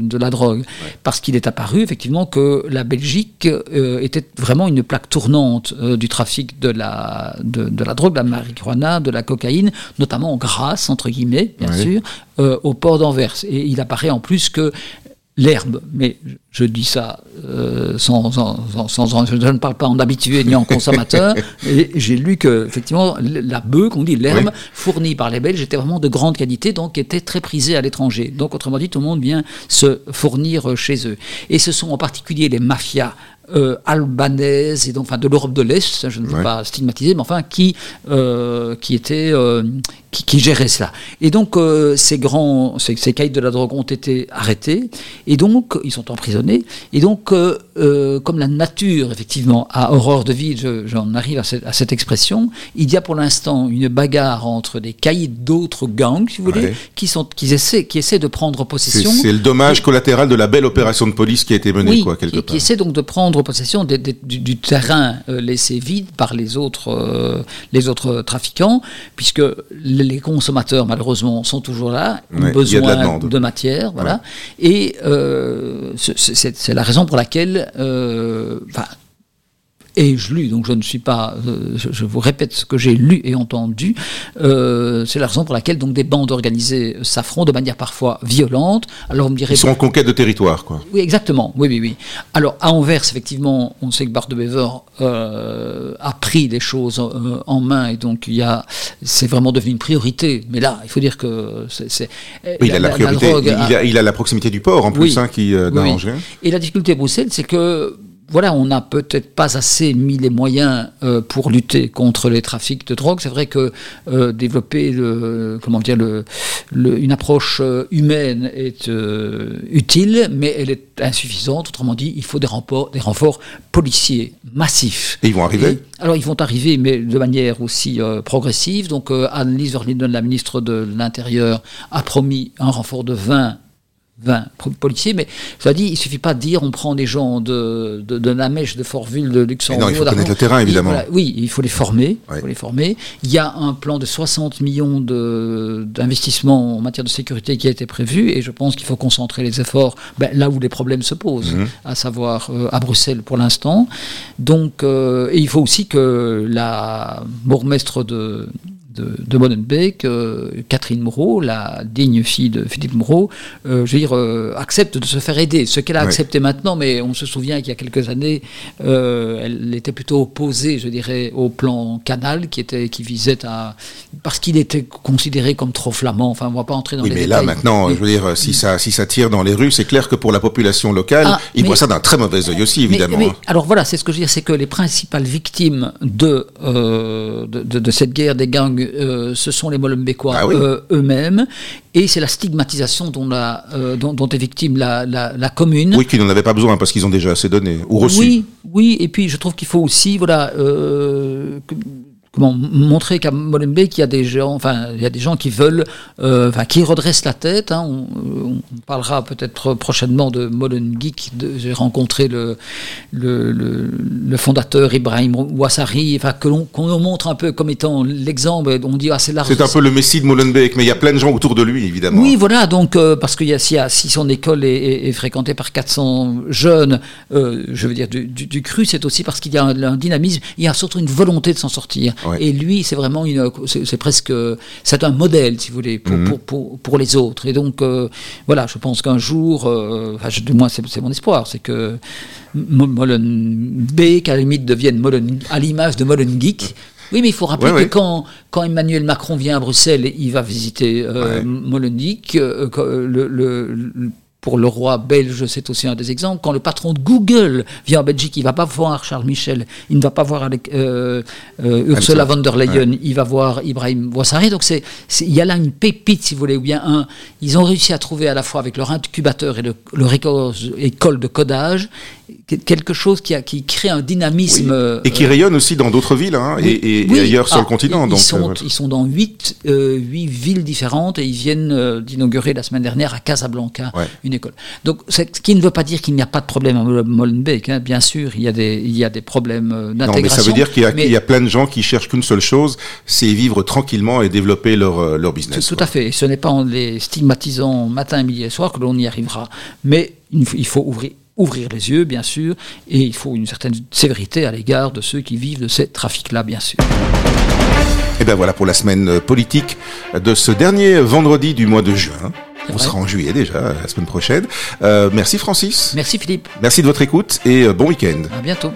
de, 0.00 0.18
la 0.18 0.30
drogue, 0.30 0.64
parce 1.02 1.20
qu'il 1.20 1.36
est 1.36 1.46
apparu 1.46 1.82
effectivement 1.82 2.26
que 2.26 2.64
la 2.68 2.84
Belgique 2.84 3.48
était 3.72 4.26
vraiment 4.38 4.66
une 4.68 4.82
plaque 4.82 5.08
tournante 5.08 5.72
du 5.74 6.08
trafic 6.08 6.58
de 6.60 6.68
la, 6.68 7.36
de, 7.42 7.84
la 7.84 7.94
drogue, 7.94 8.12
de 8.12 8.18
la 8.18 8.24
marijuana, 8.24 9.00
de 9.00 9.10
la 9.10 9.22
cocaïne, 9.22 9.70
notamment 9.98 10.36
grâce, 10.36 10.90
entre 10.90 11.08
guillemets, 11.08 11.54
bien 11.58 11.72
sûr, 11.72 12.00
euh, 12.38 12.58
au 12.62 12.74
port 12.74 12.98
d'Anvers. 12.98 13.34
Et 13.44 13.66
il 13.66 13.80
apparaît 13.80 14.10
en 14.10 14.20
plus 14.20 14.48
que 14.48 14.72
l'herbe, 15.36 15.80
mais 15.92 16.16
je 16.52 16.64
dis 16.64 16.84
ça 16.84 17.20
euh, 17.44 17.98
sans, 17.98 18.30
sans, 18.30 19.26
je 19.26 19.34
ne 19.34 19.58
parle 19.58 19.74
pas 19.74 19.88
en 19.88 19.98
habitué 19.98 20.44
ni 20.44 20.54
en 20.54 20.64
consommateur, 20.64 21.34
et 21.66 21.90
j'ai 21.96 22.16
lu 22.16 22.36
que 22.36 22.66
effectivement 22.66 23.16
la 23.20 23.60
bœuf, 23.60 23.90
qu'on 23.90 24.04
dit 24.04 24.14
l'herbe, 24.14 24.52
fournie 24.72 25.16
par 25.16 25.30
les 25.30 25.40
Belges 25.40 25.60
était 25.60 25.76
vraiment 25.76 25.98
de 25.98 26.06
grande 26.06 26.36
qualité, 26.36 26.72
donc 26.72 26.98
était 26.98 27.20
très 27.20 27.40
prisée 27.40 27.76
à 27.76 27.80
l'étranger. 27.80 28.32
Donc 28.36 28.54
autrement 28.54 28.78
dit, 28.78 28.88
tout 28.88 29.00
le 29.00 29.06
monde 29.06 29.20
vient 29.20 29.42
se 29.68 30.00
fournir 30.12 30.76
chez 30.76 31.08
eux. 31.08 31.16
Et 31.50 31.58
ce 31.58 31.72
sont 31.72 31.90
en 31.90 31.98
particulier 31.98 32.48
les 32.48 32.60
mafias 32.60 33.14
euh, 33.54 33.76
albanaise 33.84 34.88
et 34.88 34.92
donc 34.94 35.02
enfin 35.04 35.18
de 35.18 35.28
l'Europe 35.28 35.52
de 35.52 35.60
l'Est, 35.60 36.08
je 36.08 36.20
ne 36.20 36.26
veux 36.26 36.42
pas 36.42 36.64
stigmatiser, 36.64 37.12
mais 37.14 37.20
enfin 37.20 37.42
qui 37.42 37.76
euh, 38.10 38.74
qui 38.74 38.94
était 38.94 39.30
euh, 39.32 39.62
qui, 40.10 40.24
qui, 40.24 40.40
gérait 40.40 40.68
cela. 40.68 40.92
Et 41.20 41.30
donc 41.30 41.58
ces 41.96 42.18
grands 42.18 42.78
ces, 42.78 42.96
ces 42.96 43.12
caïds 43.12 43.28
de 43.30 43.40
la 43.40 43.50
drogue 43.50 43.74
ont 43.74 43.82
été 43.82 44.28
arrêtés 44.30 44.88
et 45.26 45.36
donc 45.36 45.74
ils 45.84 45.92
sont 45.92 46.10
emprisonnés 46.10 46.64
et 46.94 47.00
donc 47.00 47.34
comme 47.74 48.38
la 48.38 48.48
nature 48.48 49.12
effectivement 49.12 49.68
a 49.70 49.92
horreur 49.92 50.24
de 50.24 50.32
vie, 50.32 50.56
j'en 50.86 51.14
arrive 51.14 51.38
à 51.38 51.44
cette, 51.44 51.66
à 51.66 51.72
cette, 51.74 51.92
expression, 51.92 52.48
il 52.76 52.90
y 52.90 52.96
a 52.96 53.02
pour 53.02 53.14
l'instant 53.14 53.68
une 53.68 53.88
bagarre 53.88 54.46
entre 54.46 54.80
des 54.80 54.94
caïds 54.94 55.28
d'autres 55.28 55.86
gangs, 55.86 56.28
si 56.30 56.38
vous 56.38 56.50
voulez, 56.50 56.72
qui 56.94 57.06
sont 57.06 57.24
qui 57.24 57.52
essaient 57.52 57.84
qui 57.84 57.98
essaient 57.98 58.18
de 58.18 58.26
prendre 58.26 58.64
possession. 58.64 59.10
C'est 59.10 59.32
le 59.32 59.38
dommage 59.38 59.82
collatéral 59.82 60.28
de 60.28 60.34
la 60.34 60.46
belle 60.46 60.64
opération 60.64 61.06
de 61.06 61.12
police 61.12 61.44
qui 61.44 61.52
a 61.52 61.56
été 61.56 61.72
menée 61.72 62.00
quoi 62.00 62.16
quelque 62.16 62.36
part. 62.36 62.46
Qui 62.46 62.56
essaie 62.56 62.76
donc 62.76 62.92
de 62.92 63.00
prendre 63.00 63.33
possession 63.42 63.84
du, 63.84 64.56
terrain 64.56 65.16
euh, 65.28 65.40
laissé 65.40 65.78
vide 65.78 66.06
par 66.16 66.34
les 66.34 66.56
autres, 66.56 66.88
euh, 66.88 67.42
les 67.72 67.88
autres 67.88 68.22
trafiquants, 68.22 68.80
puisque 69.16 69.42
les 69.72 70.20
consommateurs, 70.20 70.86
malheureusement, 70.86 71.44
sont 71.44 71.60
toujours 71.60 71.90
là, 71.90 72.20
ont 72.34 72.50
besoin 72.52 73.18
de, 73.18 73.38
matière, 73.38 73.92
voilà. 73.92 74.20
Et 74.58 74.96
euh, 75.04 75.92
c'est 75.96 76.74
la 76.74 76.82
raison 76.82 77.06
pour 77.06 77.16
laquelle, 77.16 77.70
et 79.96 80.16
je 80.16 80.34
lu, 80.34 80.48
donc 80.48 80.66
je 80.66 80.72
ne 80.72 80.82
suis 80.82 80.98
pas, 80.98 81.34
euh, 81.46 81.76
je, 81.76 82.04
vous 82.04 82.18
répète 82.18 82.52
ce 82.52 82.64
que 82.64 82.78
j'ai 82.78 82.94
lu 82.94 83.20
et 83.24 83.34
entendu, 83.34 83.94
euh, 84.40 85.04
c'est 85.06 85.18
la 85.18 85.26
raison 85.26 85.44
pour 85.44 85.54
laquelle 85.54 85.78
donc 85.78 85.92
des 85.92 86.04
bandes 86.04 86.32
organisées 86.32 86.96
s'affrontent 87.02 87.50
de 87.50 87.52
manière 87.52 87.76
parfois 87.76 88.18
violente. 88.22 88.86
Alors 89.08 89.28
on 89.28 89.30
me 89.30 89.36
dirait... 89.36 89.54
Ils 89.54 89.58
sont 89.58 89.68
en 89.68 89.74
conquête 89.74 90.06
de 90.06 90.12
territoire, 90.12 90.64
quoi. 90.64 90.80
Oui, 90.92 91.00
exactement, 91.00 91.52
oui, 91.56 91.68
oui, 91.68 91.80
oui. 91.80 91.96
Alors 92.32 92.56
à 92.60 92.72
Anvers, 92.72 93.02
effectivement, 93.02 93.76
on 93.82 93.90
sait 93.90 94.06
que 94.06 94.10
Bart 94.10 94.28
de 94.28 94.34
Bever 94.34 94.68
euh, 95.00 95.94
a 96.00 96.12
pris 96.12 96.48
les 96.48 96.60
choses 96.60 97.00
en 97.46 97.60
main 97.60 97.88
et 97.88 97.96
donc 97.96 98.26
il 98.26 98.34
y 98.34 98.42
a, 98.42 98.64
c'est 99.02 99.26
vraiment 99.28 99.52
devenu 99.52 99.72
une 99.72 99.78
priorité. 99.78 100.42
Mais 100.50 100.60
là, 100.60 100.80
il 100.82 100.90
faut 100.90 101.00
dire 101.00 101.16
que 101.16 101.66
c'est... 101.68 102.08
Oui, 102.44 102.68
il 102.68 102.72
a 102.72 102.78
la, 102.78 102.88
priorité, 102.90 103.32
il, 103.84 103.98
a, 103.98 104.02
la 104.02 104.12
proximité 104.12 104.50
du 104.50 104.60
port 104.60 104.84
en 104.84 104.92
plus, 104.92 105.18
hein, 105.18 105.28
qui 105.28 105.54
euh, 105.54 105.70
oui, 105.72 105.96
Et 106.42 106.50
la 106.50 106.58
difficulté 106.58 106.92
à 106.92 106.94
Bruxelles, 106.94 107.28
c'est 107.30 107.44
que 107.44 107.96
voilà, 108.30 108.54
on 108.54 108.64
n'a 108.64 108.80
peut-être 108.80 109.34
pas 109.34 109.56
assez 109.56 109.92
mis 109.92 110.16
les 110.16 110.30
moyens 110.30 110.88
euh, 111.02 111.20
pour 111.20 111.50
lutter 111.50 111.88
contre 111.88 112.30
les 112.30 112.42
trafics 112.42 112.86
de 112.86 112.94
drogue. 112.94 113.20
C'est 113.20 113.28
vrai 113.28 113.46
que 113.46 113.72
euh, 114.08 114.32
développer 114.32 114.90
le, 114.92 115.58
comment 115.62 115.80
dire, 115.80 115.96
le, 115.96 116.24
une 116.74 117.12
approche 117.12 117.60
euh, 117.60 117.86
humaine 117.90 118.50
est 118.54 118.90
utile, 119.70 120.28
mais 120.32 120.54
elle 120.58 120.70
est 120.70 121.00
insuffisante. 121.00 121.68
Autrement 121.68 121.94
dit, 121.94 122.14
il 122.16 122.24
faut 122.24 122.38
des 122.38 122.46
renforts, 122.46 122.90
des 122.90 123.00
renforts 123.00 123.40
policiers 123.72 124.34
massifs. 124.54 125.18
Et 125.22 125.28
ils 125.28 125.34
vont 125.34 125.44
arriver? 125.44 125.78
Alors, 125.98 126.16
ils 126.16 126.24
vont 126.24 126.40
arriver, 126.40 126.76
mais 126.78 126.98
de 126.98 127.18
manière 127.18 127.60
aussi 127.60 128.00
progressive. 128.24 128.88
Donc, 128.88 129.10
Anne-Lise 129.10 129.78
la 129.86 130.22
ministre 130.22 130.60
de 130.60 130.86
l'Intérieur, 130.96 131.62
a 131.90 132.02
promis 132.02 132.52
un 132.58 132.70
renfort 132.70 133.04
de 133.04 133.12
20 133.12 133.58
20 134.22 134.44
policiers, 134.78 135.12
mais 135.12 135.26
ça 135.58 135.74
dit, 135.74 135.86
il 135.86 135.96
suffit 135.96 136.18
pas 136.18 136.34
de 136.34 136.38
dire 136.38 136.62
on 136.62 136.70
prend 136.70 136.94
des 136.94 137.06
gens 137.06 137.40
de, 137.40 138.02
de, 138.06 138.18
de 138.18 138.32
Namèche, 138.32 138.76
de 138.76 138.84
Fortville, 138.84 139.30
de 139.30 139.40
Luxembourg. 139.40 139.82
non, 139.82 139.88
il 139.88 139.96
faut 139.96 140.04
connaître 140.04 140.28
le 140.28 140.36
terrain, 140.36 140.60
évidemment. 140.60 140.94
oui, 141.10 141.34
il 141.36 141.48
faut 141.50 141.62
les 141.62 141.68
former. 141.68 142.18
Il 142.32 142.40
faut 142.40 142.46
les 142.46 142.54
former. 142.54 142.96
Il 143.24 143.32
y 143.32 143.38
a 143.38 143.52
un 143.52 143.74
plan 143.74 143.98
de 143.98 144.06
60 144.06 144.60
millions 144.60 145.00
d'investissements 145.00 146.78
en 146.78 146.80
matière 146.80 147.04
de 147.04 147.08
sécurité 147.08 147.56
qui 147.56 147.66
a 147.66 147.70
été 147.70 147.86
prévu, 147.86 148.30
et 148.30 148.40
je 148.40 148.52
pense 148.52 148.76
qu'il 148.76 148.86
faut 148.86 148.96
concentrer 148.96 149.42
les 149.42 149.60
efforts 149.60 149.96
ben, 150.18 150.30
là 150.32 150.48
où 150.48 150.60
les 150.60 150.68
problèmes 150.68 151.02
se 151.02 151.14
posent, 151.14 151.54
mhm. 151.54 151.66
à 151.84 151.96
savoir 151.96 152.50
euh, 152.50 152.68
à 152.70 152.78
Bruxelles 152.78 153.22
pour 153.22 153.36
l'instant. 153.36 153.88
Donc, 154.38 154.84
euh, 154.84 155.28
et 155.32 155.38
il 155.38 155.48
faut 155.48 155.60
aussi 155.60 155.86
que 155.86 156.46
la 156.48 157.24
bourgmestre 157.44 158.04
de 158.04 158.48
de, 158.94 159.16
de 159.18 159.38
Molenbeek, 159.38 160.04
euh, 160.04 160.50
Catherine 160.68 161.00
Moreau, 161.00 161.40
la 161.40 161.82
digne 161.84 162.22
fille 162.22 162.50
de 162.50 162.64
Philippe 162.64 162.94
Moreau, 162.94 163.30
euh, 163.66 163.84
je 163.86 163.92
veux 163.92 163.98
dire, 163.98 164.14
euh, 164.14 164.54
accepte 164.56 164.98
de 164.98 165.04
se 165.04 165.18
faire 165.18 165.38
aider. 165.38 165.66
Ce 165.66 165.80
qu'elle 165.80 165.96
a 165.96 166.02
accepté 166.02 166.40
maintenant, 166.40 166.76
mais 166.76 167.02
on 167.02 167.14
se 167.14 167.26
souvient 167.26 167.58
qu'il 167.58 167.68
y 167.68 167.72
a 167.72 167.74
quelques 167.74 168.08
années, 168.08 168.42
elle 168.80 169.74
était 169.74 169.92
plutôt 169.92 170.22
opposée, 170.22 170.78
je 170.78 170.88
dirais, 170.88 171.32
au 171.34 171.48
plan 171.48 172.00
Canal, 172.04 172.48
qui, 172.48 172.60
était, 172.60 172.88
qui 172.88 173.02
visait 173.02 173.44
à... 173.44 173.76
parce 174.22 174.38
qu'il 174.38 174.56
était 174.56 174.82
considéré 174.82 175.54
comme 175.54 175.72
trop 175.72 175.92
flamand. 175.92 176.30
Enfin, 176.30 176.46
on 176.46 176.52
ne 176.52 176.56
va 176.56 176.64
pas 176.64 176.74
entrer 176.74 176.96
dans 176.96 177.02
oui, 177.02 177.10
les 177.10 177.14
mais 177.16 177.26
là, 177.26 177.42
maintenant, 177.42 177.88
je 177.88 177.94
veux 177.94 178.06
dire, 178.06 178.36
si 178.36 178.54
ça, 178.54 178.78
si 178.78 178.92
ça 178.92 179.06
tire 179.06 179.30
dans 179.30 179.42
les 179.42 179.54
rues, 179.54 179.70
c'est 179.70 179.84
clair 179.84 180.08
que 180.08 180.14
pour 180.14 180.32
la 180.32 180.40
population 180.40 180.92
locale, 180.92 181.26
ah, 181.28 181.40
ils 181.54 181.64
voient 181.64 181.76
ça 181.76 181.86
d'un 181.86 182.00
très 182.00 182.16
mauvais 182.16 182.48
œil 182.48 182.62
aussi, 182.62 182.84
évidemment. 182.84 183.18
Mais, 183.18 183.28
alors 183.46 183.64
voilà, 183.64 183.84
c'est 183.84 183.96
ce 183.96 184.04
que 184.04 184.12
je 184.12 184.18
veux 184.18 184.22
dire, 184.22 184.30
c'est 184.30 184.42
que 184.42 184.52
les 184.52 184.66
principales 184.66 185.24
victimes 185.24 185.92
de, 186.00 186.46
de, 186.62 187.46
de, 187.62 187.90
cette 187.90 188.12
guerre 188.12 188.34
des 188.34 188.48
gangs 188.48 188.83
euh, 188.94 189.34
ce 189.34 189.50
sont 189.50 189.70
les 189.70 189.78
Molenbeekois 189.78 190.36
ah 190.36 190.46
euh, 190.46 190.80
eux-mêmes, 190.90 191.46
et 191.94 192.06
c'est 192.06 192.20
la 192.20 192.26
stigmatisation 192.26 193.10
dont, 193.10 193.28
la, 193.28 193.64
euh, 193.74 193.96
dont, 193.96 194.14
dont, 194.14 194.28
est 194.28 194.38
victime 194.38 194.76
la, 194.76 195.06
la, 195.06 195.48
commune. 195.48 195.94
Oui, 195.96 196.06
qui 196.06 196.18
n'en 196.18 196.28
avait 196.28 196.42
pas 196.42 196.54
besoin 196.54 196.76
parce 196.76 196.92
qu'ils 196.92 197.06
ont 197.06 197.10
déjà 197.10 197.32
assez 197.32 197.48
donné 197.48 197.78
ou 197.88 197.98
reçu. 197.98 198.18
Oui, 198.18 198.44
oui, 198.72 198.96
et 199.00 199.08
puis 199.08 199.28
je 199.28 199.36
trouve 199.36 199.54
qu'il 199.54 199.68
faut 199.68 199.80
aussi, 199.80 200.18
voilà, 200.18 200.52
comment 202.34 202.52
montrer 202.52 203.18
qu'à 203.18 203.30
Molenbeek 203.30 203.96
il 203.96 204.00
y 204.00 204.04
a 204.04 204.06
des 204.06 204.24
gens, 204.24 204.54
enfin 204.54 204.88
il 204.94 205.02
y 205.02 205.06
a 205.06 205.10
des 205.10 205.20
gens 205.20 205.36
qui 205.36 205.50
veulent, 205.50 205.84
euh, 206.20 206.48
enfin 206.48 206.64
qui 206.64 206.82
redressent 206.82 207.24
la 207.24 207.32
tête. 207.32 207.72
Hein. 207.72 207.84
On, 207.86 208.06
on, 208.46 208.60
parlera 208.86 209.24
peut-être 209.24 209.74
prochainement 209.74 210.30
de 210.30 210.46
Molengeek. 210.46 211.30
J'ai 211.56 211.72
rencontré 211.72 212.28
le 212.28 212.56
le, 213.12 213.52
le, 213.52 213.90
le, 214.26 214.36
fondateur 214.36 214.92
Ibrahim 214.92 215.36
Ouassari, 215.36 216.16
enfin 216.16 216.32
que 216.32 216.48
l'on 216.48 216.64
qu'on 216.64 216.98
montre 216.98 217.28
un 217.28 217.34
peu 217.34 217.52
comme 217.52 217.70
étant 217.70 218.02
l'exemple. 218.02 218.78
On 218.82 218.96
dit 218.96 219.10
ah 219.10 219.18
c'est 219.18 219.34
C'est 219.44 219.60
un 219.60 219.68
peu 219.68 219.80
le 219.80 219.90
messie 219.90 220.20
de 220.20 220.26
Molenbeek, 220.26 220.76
mais 220.76 220.84
il 220.84 220.88
y 220.88 220.90
a 220.90 220.96
plein 220.96 221.12
de 221.12 221.18
gens 221.18 221.30
autour 221.30 221.54
de 221.54 221.62
lui 221.62 221.86
évidemment. 221.86 222.20
Oui, 222.22 222.36
voilà. 222.36 222.66
Donc 222.66 222.96
euh, 222.96 223.16
parce 223.16 223.36
qu'il 223.36 223.46
y 223.46 223.54
a 223.54 223.58
si, 223.58 223.76
si, 223.88 224.08
son 224.08 224.28
école 224.28 224.64
est, 224.64 225.08
est, 225.08 225.12
fréquentée 225.12 225.54
par 225.54 225.72
400 225.72 226.42
jeunes, 226.48 227.00
euh, 227.32 227.64
je 227.72 227.86
veux 227.88 227.94
dire 227.94 228.08
du, 228.08 228.26
du, 228.26 228.46
du 228.46 228.62
cru, 228.62 228.84
c'est 228.84 229.04
aussi 229.04 229.22
parce 229.22 229.40
qu'il 229.40 229.52
y 229.54 229.58
a 229.58 229.64
un, 229.64 229.82
un 229.82 229.96
dynamisme, 229.96 230.40
il 230.58 230.64
y 230.64 230.68
a 230.68 230.74
surtout 230.74 230.98
une 230.98 231.06
volonté 231.06 231.52
de 231.52 231.58
s'en 231.58 231.68
sortir. 231.68 232.12
Et 232.38 232.52
lui, 232.52 232.82
c'est 232.82 232.96
vraiment 232.96 233.24
une, 233.24 233.50
c'est 233.66 233.96
presque, 233.96 234.32
c'est 234.82 235.04
un 235.04 235.10
modèle, 235.10 235.60
si 235.60 235.70
vous 235.70 235.76
voulez, 235.76 235.98
pour, 235.98 236.16
mhm. 236.16 236.38
pour, 236.38 236.78
pour, 236.78 236.98
les 236.98 237.16
autres. 237.16 237.46
Et 237.46 237.52
donc, 237.52 237.82
euh, 237.82 238.08
voilà, 238.46 238.66
je 238.66 238.78
pense 238.78 239.02
qu'un 239.02 239.18
jour, 239.18 239.66
euh, 239.66 240.16
enfin, 240.16 240.28
du 240.44 240.52
moins, 240.52 240.68
c'est 240.68 241.00
mon 241.00 241.10
espoir, 241.10 241.46
c'est 241.46 241.58
que 241.58 241.98
Molenbeek, 242.54 244.28
à 244.28 244.34
la 244.34 244.40
limite, 244.40 244.64
devienne 244.64 244.98
Molen, 244.98 245.40
à 245.50 245.58
l'image 245.58 245.96
de 245.96 246.04
Molengeek. 246.04 246.74
Oui, 247.12 247.20
mais 247.20 247.28
il 247.28 247.34
faut 247.34 247.46
rappeler 247.46 247.70
que 247.84 247.90
Quand, 247.90 248.24
quand 248.50 248.62
Emmanuel 248.62 249.04
Macron 249.04 249.36
vient 249.36 249.56
à 249.56 249.60
Bruxelles, 249.60 250.12
il 250.18 250.30
va 250.30 250.42
visiter 250.42 251.04
euh, 251.04 251.42
Molenbeek, 251.44 252.36
euh, 252.36 252.68
le, 253.06 253.28
le 253.28 254.10
pour 254.44 254.58
le 254.58 254.66
roi 254.66 254.98
belge, 254.98 255.46
c'est 255.46 255.70
aussi 255.70 255.88
un 255.88 255.94
des 255.94 256.10
exemples. 256.10 256.40
Quand 256.42 256.52
le 256.52 256.58
patron 256.58 256.92
de 256.92 256.98
Google 256.98 257.64
vient 257.86 258.00
en 258.00 258.02
Belgique, 258.04 258.36
il 258.36 258.40
ne 258.40 258.44
va 258.44 258.52
pas 258.52 258.66
voir 258.66 259.02
Charles 259.02 259.24
Michel, 259.24 259.66
il 259.88 259.96
ne 259.96 260.02
va 260.02 260.10
pas 260.10 260.22
voir 260.22 260.50
euh, 260.74 261.22
euh, 261.64 261.84
Ursula 261.86 262.26
von 262.26 262.36
der 262.36 262.54
Leyen, 262.54 262.98
il 263.02 263.14
va 263.14 263.22
voir 263.22 263.62
Ibrahim 263.64 264.10
Bouassari. 264.10 264.50
Donc 264.50 264.62
il 264.68 265.32
y 265.32 265.40
a 265.40 265.46
là 265.46 265.56
une 265.56 265.72
pépite, 265.72 266.22
si 266.24 266.34
vous 266.34 266.40
voulez, 266.40 266.58
ou 266.58 266.60
bien 266.60 266.82
un. 266.84 267.06
Ils 267.40 267.56
ont 267.56 267.64
réussi 267.64 267.94
à 267.94 267.98
trouver 267.98 268.28
à 268.28 268.34
la 268.34 268.42
fois 268.42 268.60
avec 268.60 268.76
leur 268.76 268.90
incubateur 268.90 269.58
et 269.58 269.62
le, 269.62 269.74
leur 269.94 270.12
école 270.12 271.20
de 271.20 271.26
codage 271.26 271.88
quelque 272.46 272.94
chose 272.94 273.20
qui, 273.20 273.34
a, 273.34 273.42
qui 273.42 273.64
crée 273.64 273.88
un 273.88 274.00
dynamisme. 274.00 275.00
Et 275.04 275.10
qui 275.10 275.26
rayonne 275.26 275.54
aussi 275.54 275.76
dans 275.76 275.90
d'autres 275.90 276.14
villes 276.14 276.34
hein, 276.34 276.56
et, 276.62 277.06
ailleurs 277.10 277.48
sur 277.48 277.58
le 277.58 277.62
ah, 277.62 277.68
continent. 277.68 278.06
Ils, 278.06 278.10
donc, 278.10 278.18
sont, 278.18 278.50
euh, 278.50 278.54
ils 278.62 278.72
sont 278.72 278.88
dans 278.88 279.04
huit, 279.04 279.56
euh, 279.66 279.98
villes 280.00 280.64
différentes 280.64 281.18
et 281.18 281.24
ils 281.24 281.32
viennent 281.32 281.72
euh, 281.72 282.00
d'inaugurer 282.00 282.54
la 282.54 282.62
semaine 282.62 282.82
dernière 282.82 283.14
à 283.14 283.20
Casablanca 283.20 283.92
une 284.22 284.33
école. 284.34 284.52
Donc, 284.84 285.00
ce 285.08 285.22
qui 285.22 285.54
ne 285.54 285.60
veut 285.60 285.70
pas 285.70 285.84
dire 285.84 286.00
qu'il 286.00 286.14
n'y 286.14 286.22
a 286.22 286.26
pas 286.26 286.40
de 286.40 286.46
problème 286.46 286.76
à 286.76 286.82
Molenbeek. 286.82 287.68
Hein. 287.68 287.80
Bien 287.80 288.00
sûr, 288.00 288.32
il 288.34 288.42
y 288.42 288.48
a 288.48 288.52
des, 288.52 288.80
il 288.84 288.96
y 288.96 289.04
a 289.04 289.10
des 289.10 289.22
problèmes 289.22 289.68
d'intégration. 289.94 290.14
Non, 290.14 290.22
mais 290.22 290.28
ça 290.28 290.42
veut 290.42 290.52
dire 290.52 290.70
qu'il 290.70 290.82
y, 290.82 291.10
y, 291.10 291.16
a 291.16 291.20
plein 291.20 291.40
de 291.40 291.48
gens 291.48 291.66
qui 291.66 291.82
cherchent 291.82 292.08
qu'une 292.08 292.22
seule 292.22 292.40
chose, 292.40 292.76
c'est 293.06 293.32
vivre 293.32 293.62
tranquillement 293.62 294.22
et 294.22 294.28
développer 294.28 294.76
leur, 294.76 295.18
leur 295.18 295.32
business. 295.32 295.66
Tout, 295.66 295.76
tout 295.76 295.82
à 295.82 295.86
fait. 295.86 296.10
Ce 296.12 296.24
n'est 296.26 296.36
pas 296.36 296.50
en 296.50 296.64
les 296.64 296.98
stigmatisant 296.98 297.88
matin, 297.88 298.22
midi 298.22 298.44
et 298.44 298.50
soir 298.50 298.72
que 298.72 298.80
l'on 298.80 298.96
y 298.96 299.06
arrivera. 299.06 299.48
Mais 299.84 300.12
il 300.32 300.66
faut 300.66 300.84
ouvrir 300.86 301.12
ouvrir 301.36 301.68
les 301.72 301.90
yeux, 301.90 302.04
bien 302.04 302.22
sûr, 302.22 302.54
et 302.88 302.98
il 302.98 303.14
faut 303.14 303.34
une 303.34 303.46
certaine 303.46 303.74
sévérité 303.90 304.46
à 304.46 304.52
l'égard 304.52 304.92
de 304.92 305.00
ceux 305.00 305.20
qui 305.20 305.36
vivent 305.36 305.60
de 305.60 305.68
ces 305.68 305.88
trafics-là, 305.88 306.42
bien 306.42 306.60
sûr. 306.60 306.78
Et 308.20 308.24
bien 308.24 308.36
voilà 308.36 308.52
pour 308.52 308.66
la 308.66 308.74
semaine 308.74 309.20
politique 309.20 309.76
de 310.14 310.34
ce 310.34 310.52
dernier 310.52 311.00
vendredi 311.00 311.54
du 311.54 311.66
mois 311.66 311.82
de 311.82 311.94
juin. 311.94 312.32
On 312.72 312.78
sera 312.78 312.98
en 312.98 313.06
juillet 313.06 313.32
déjà, 313.32 313.74
la 313.80 313.88
semaine 313.88 314.06
prochaine. 314.06 314.46
Euh, 314.82 315.10
merci 315.12 315.38
Francis. 315.38 315.92
Merci 315.94 316.18
Philippe. 316.18 316.48
Merci 316.62 316.82
de 316.82 316.86
votre 316.86 317.02
écoute 317.02 317.40
et 317.44 317.64
euh, 317.64 317.72
bon 317.72 317.88
week-end. 317.88 318.22
À 318.36 318.40
bientôt. 318.40 318.72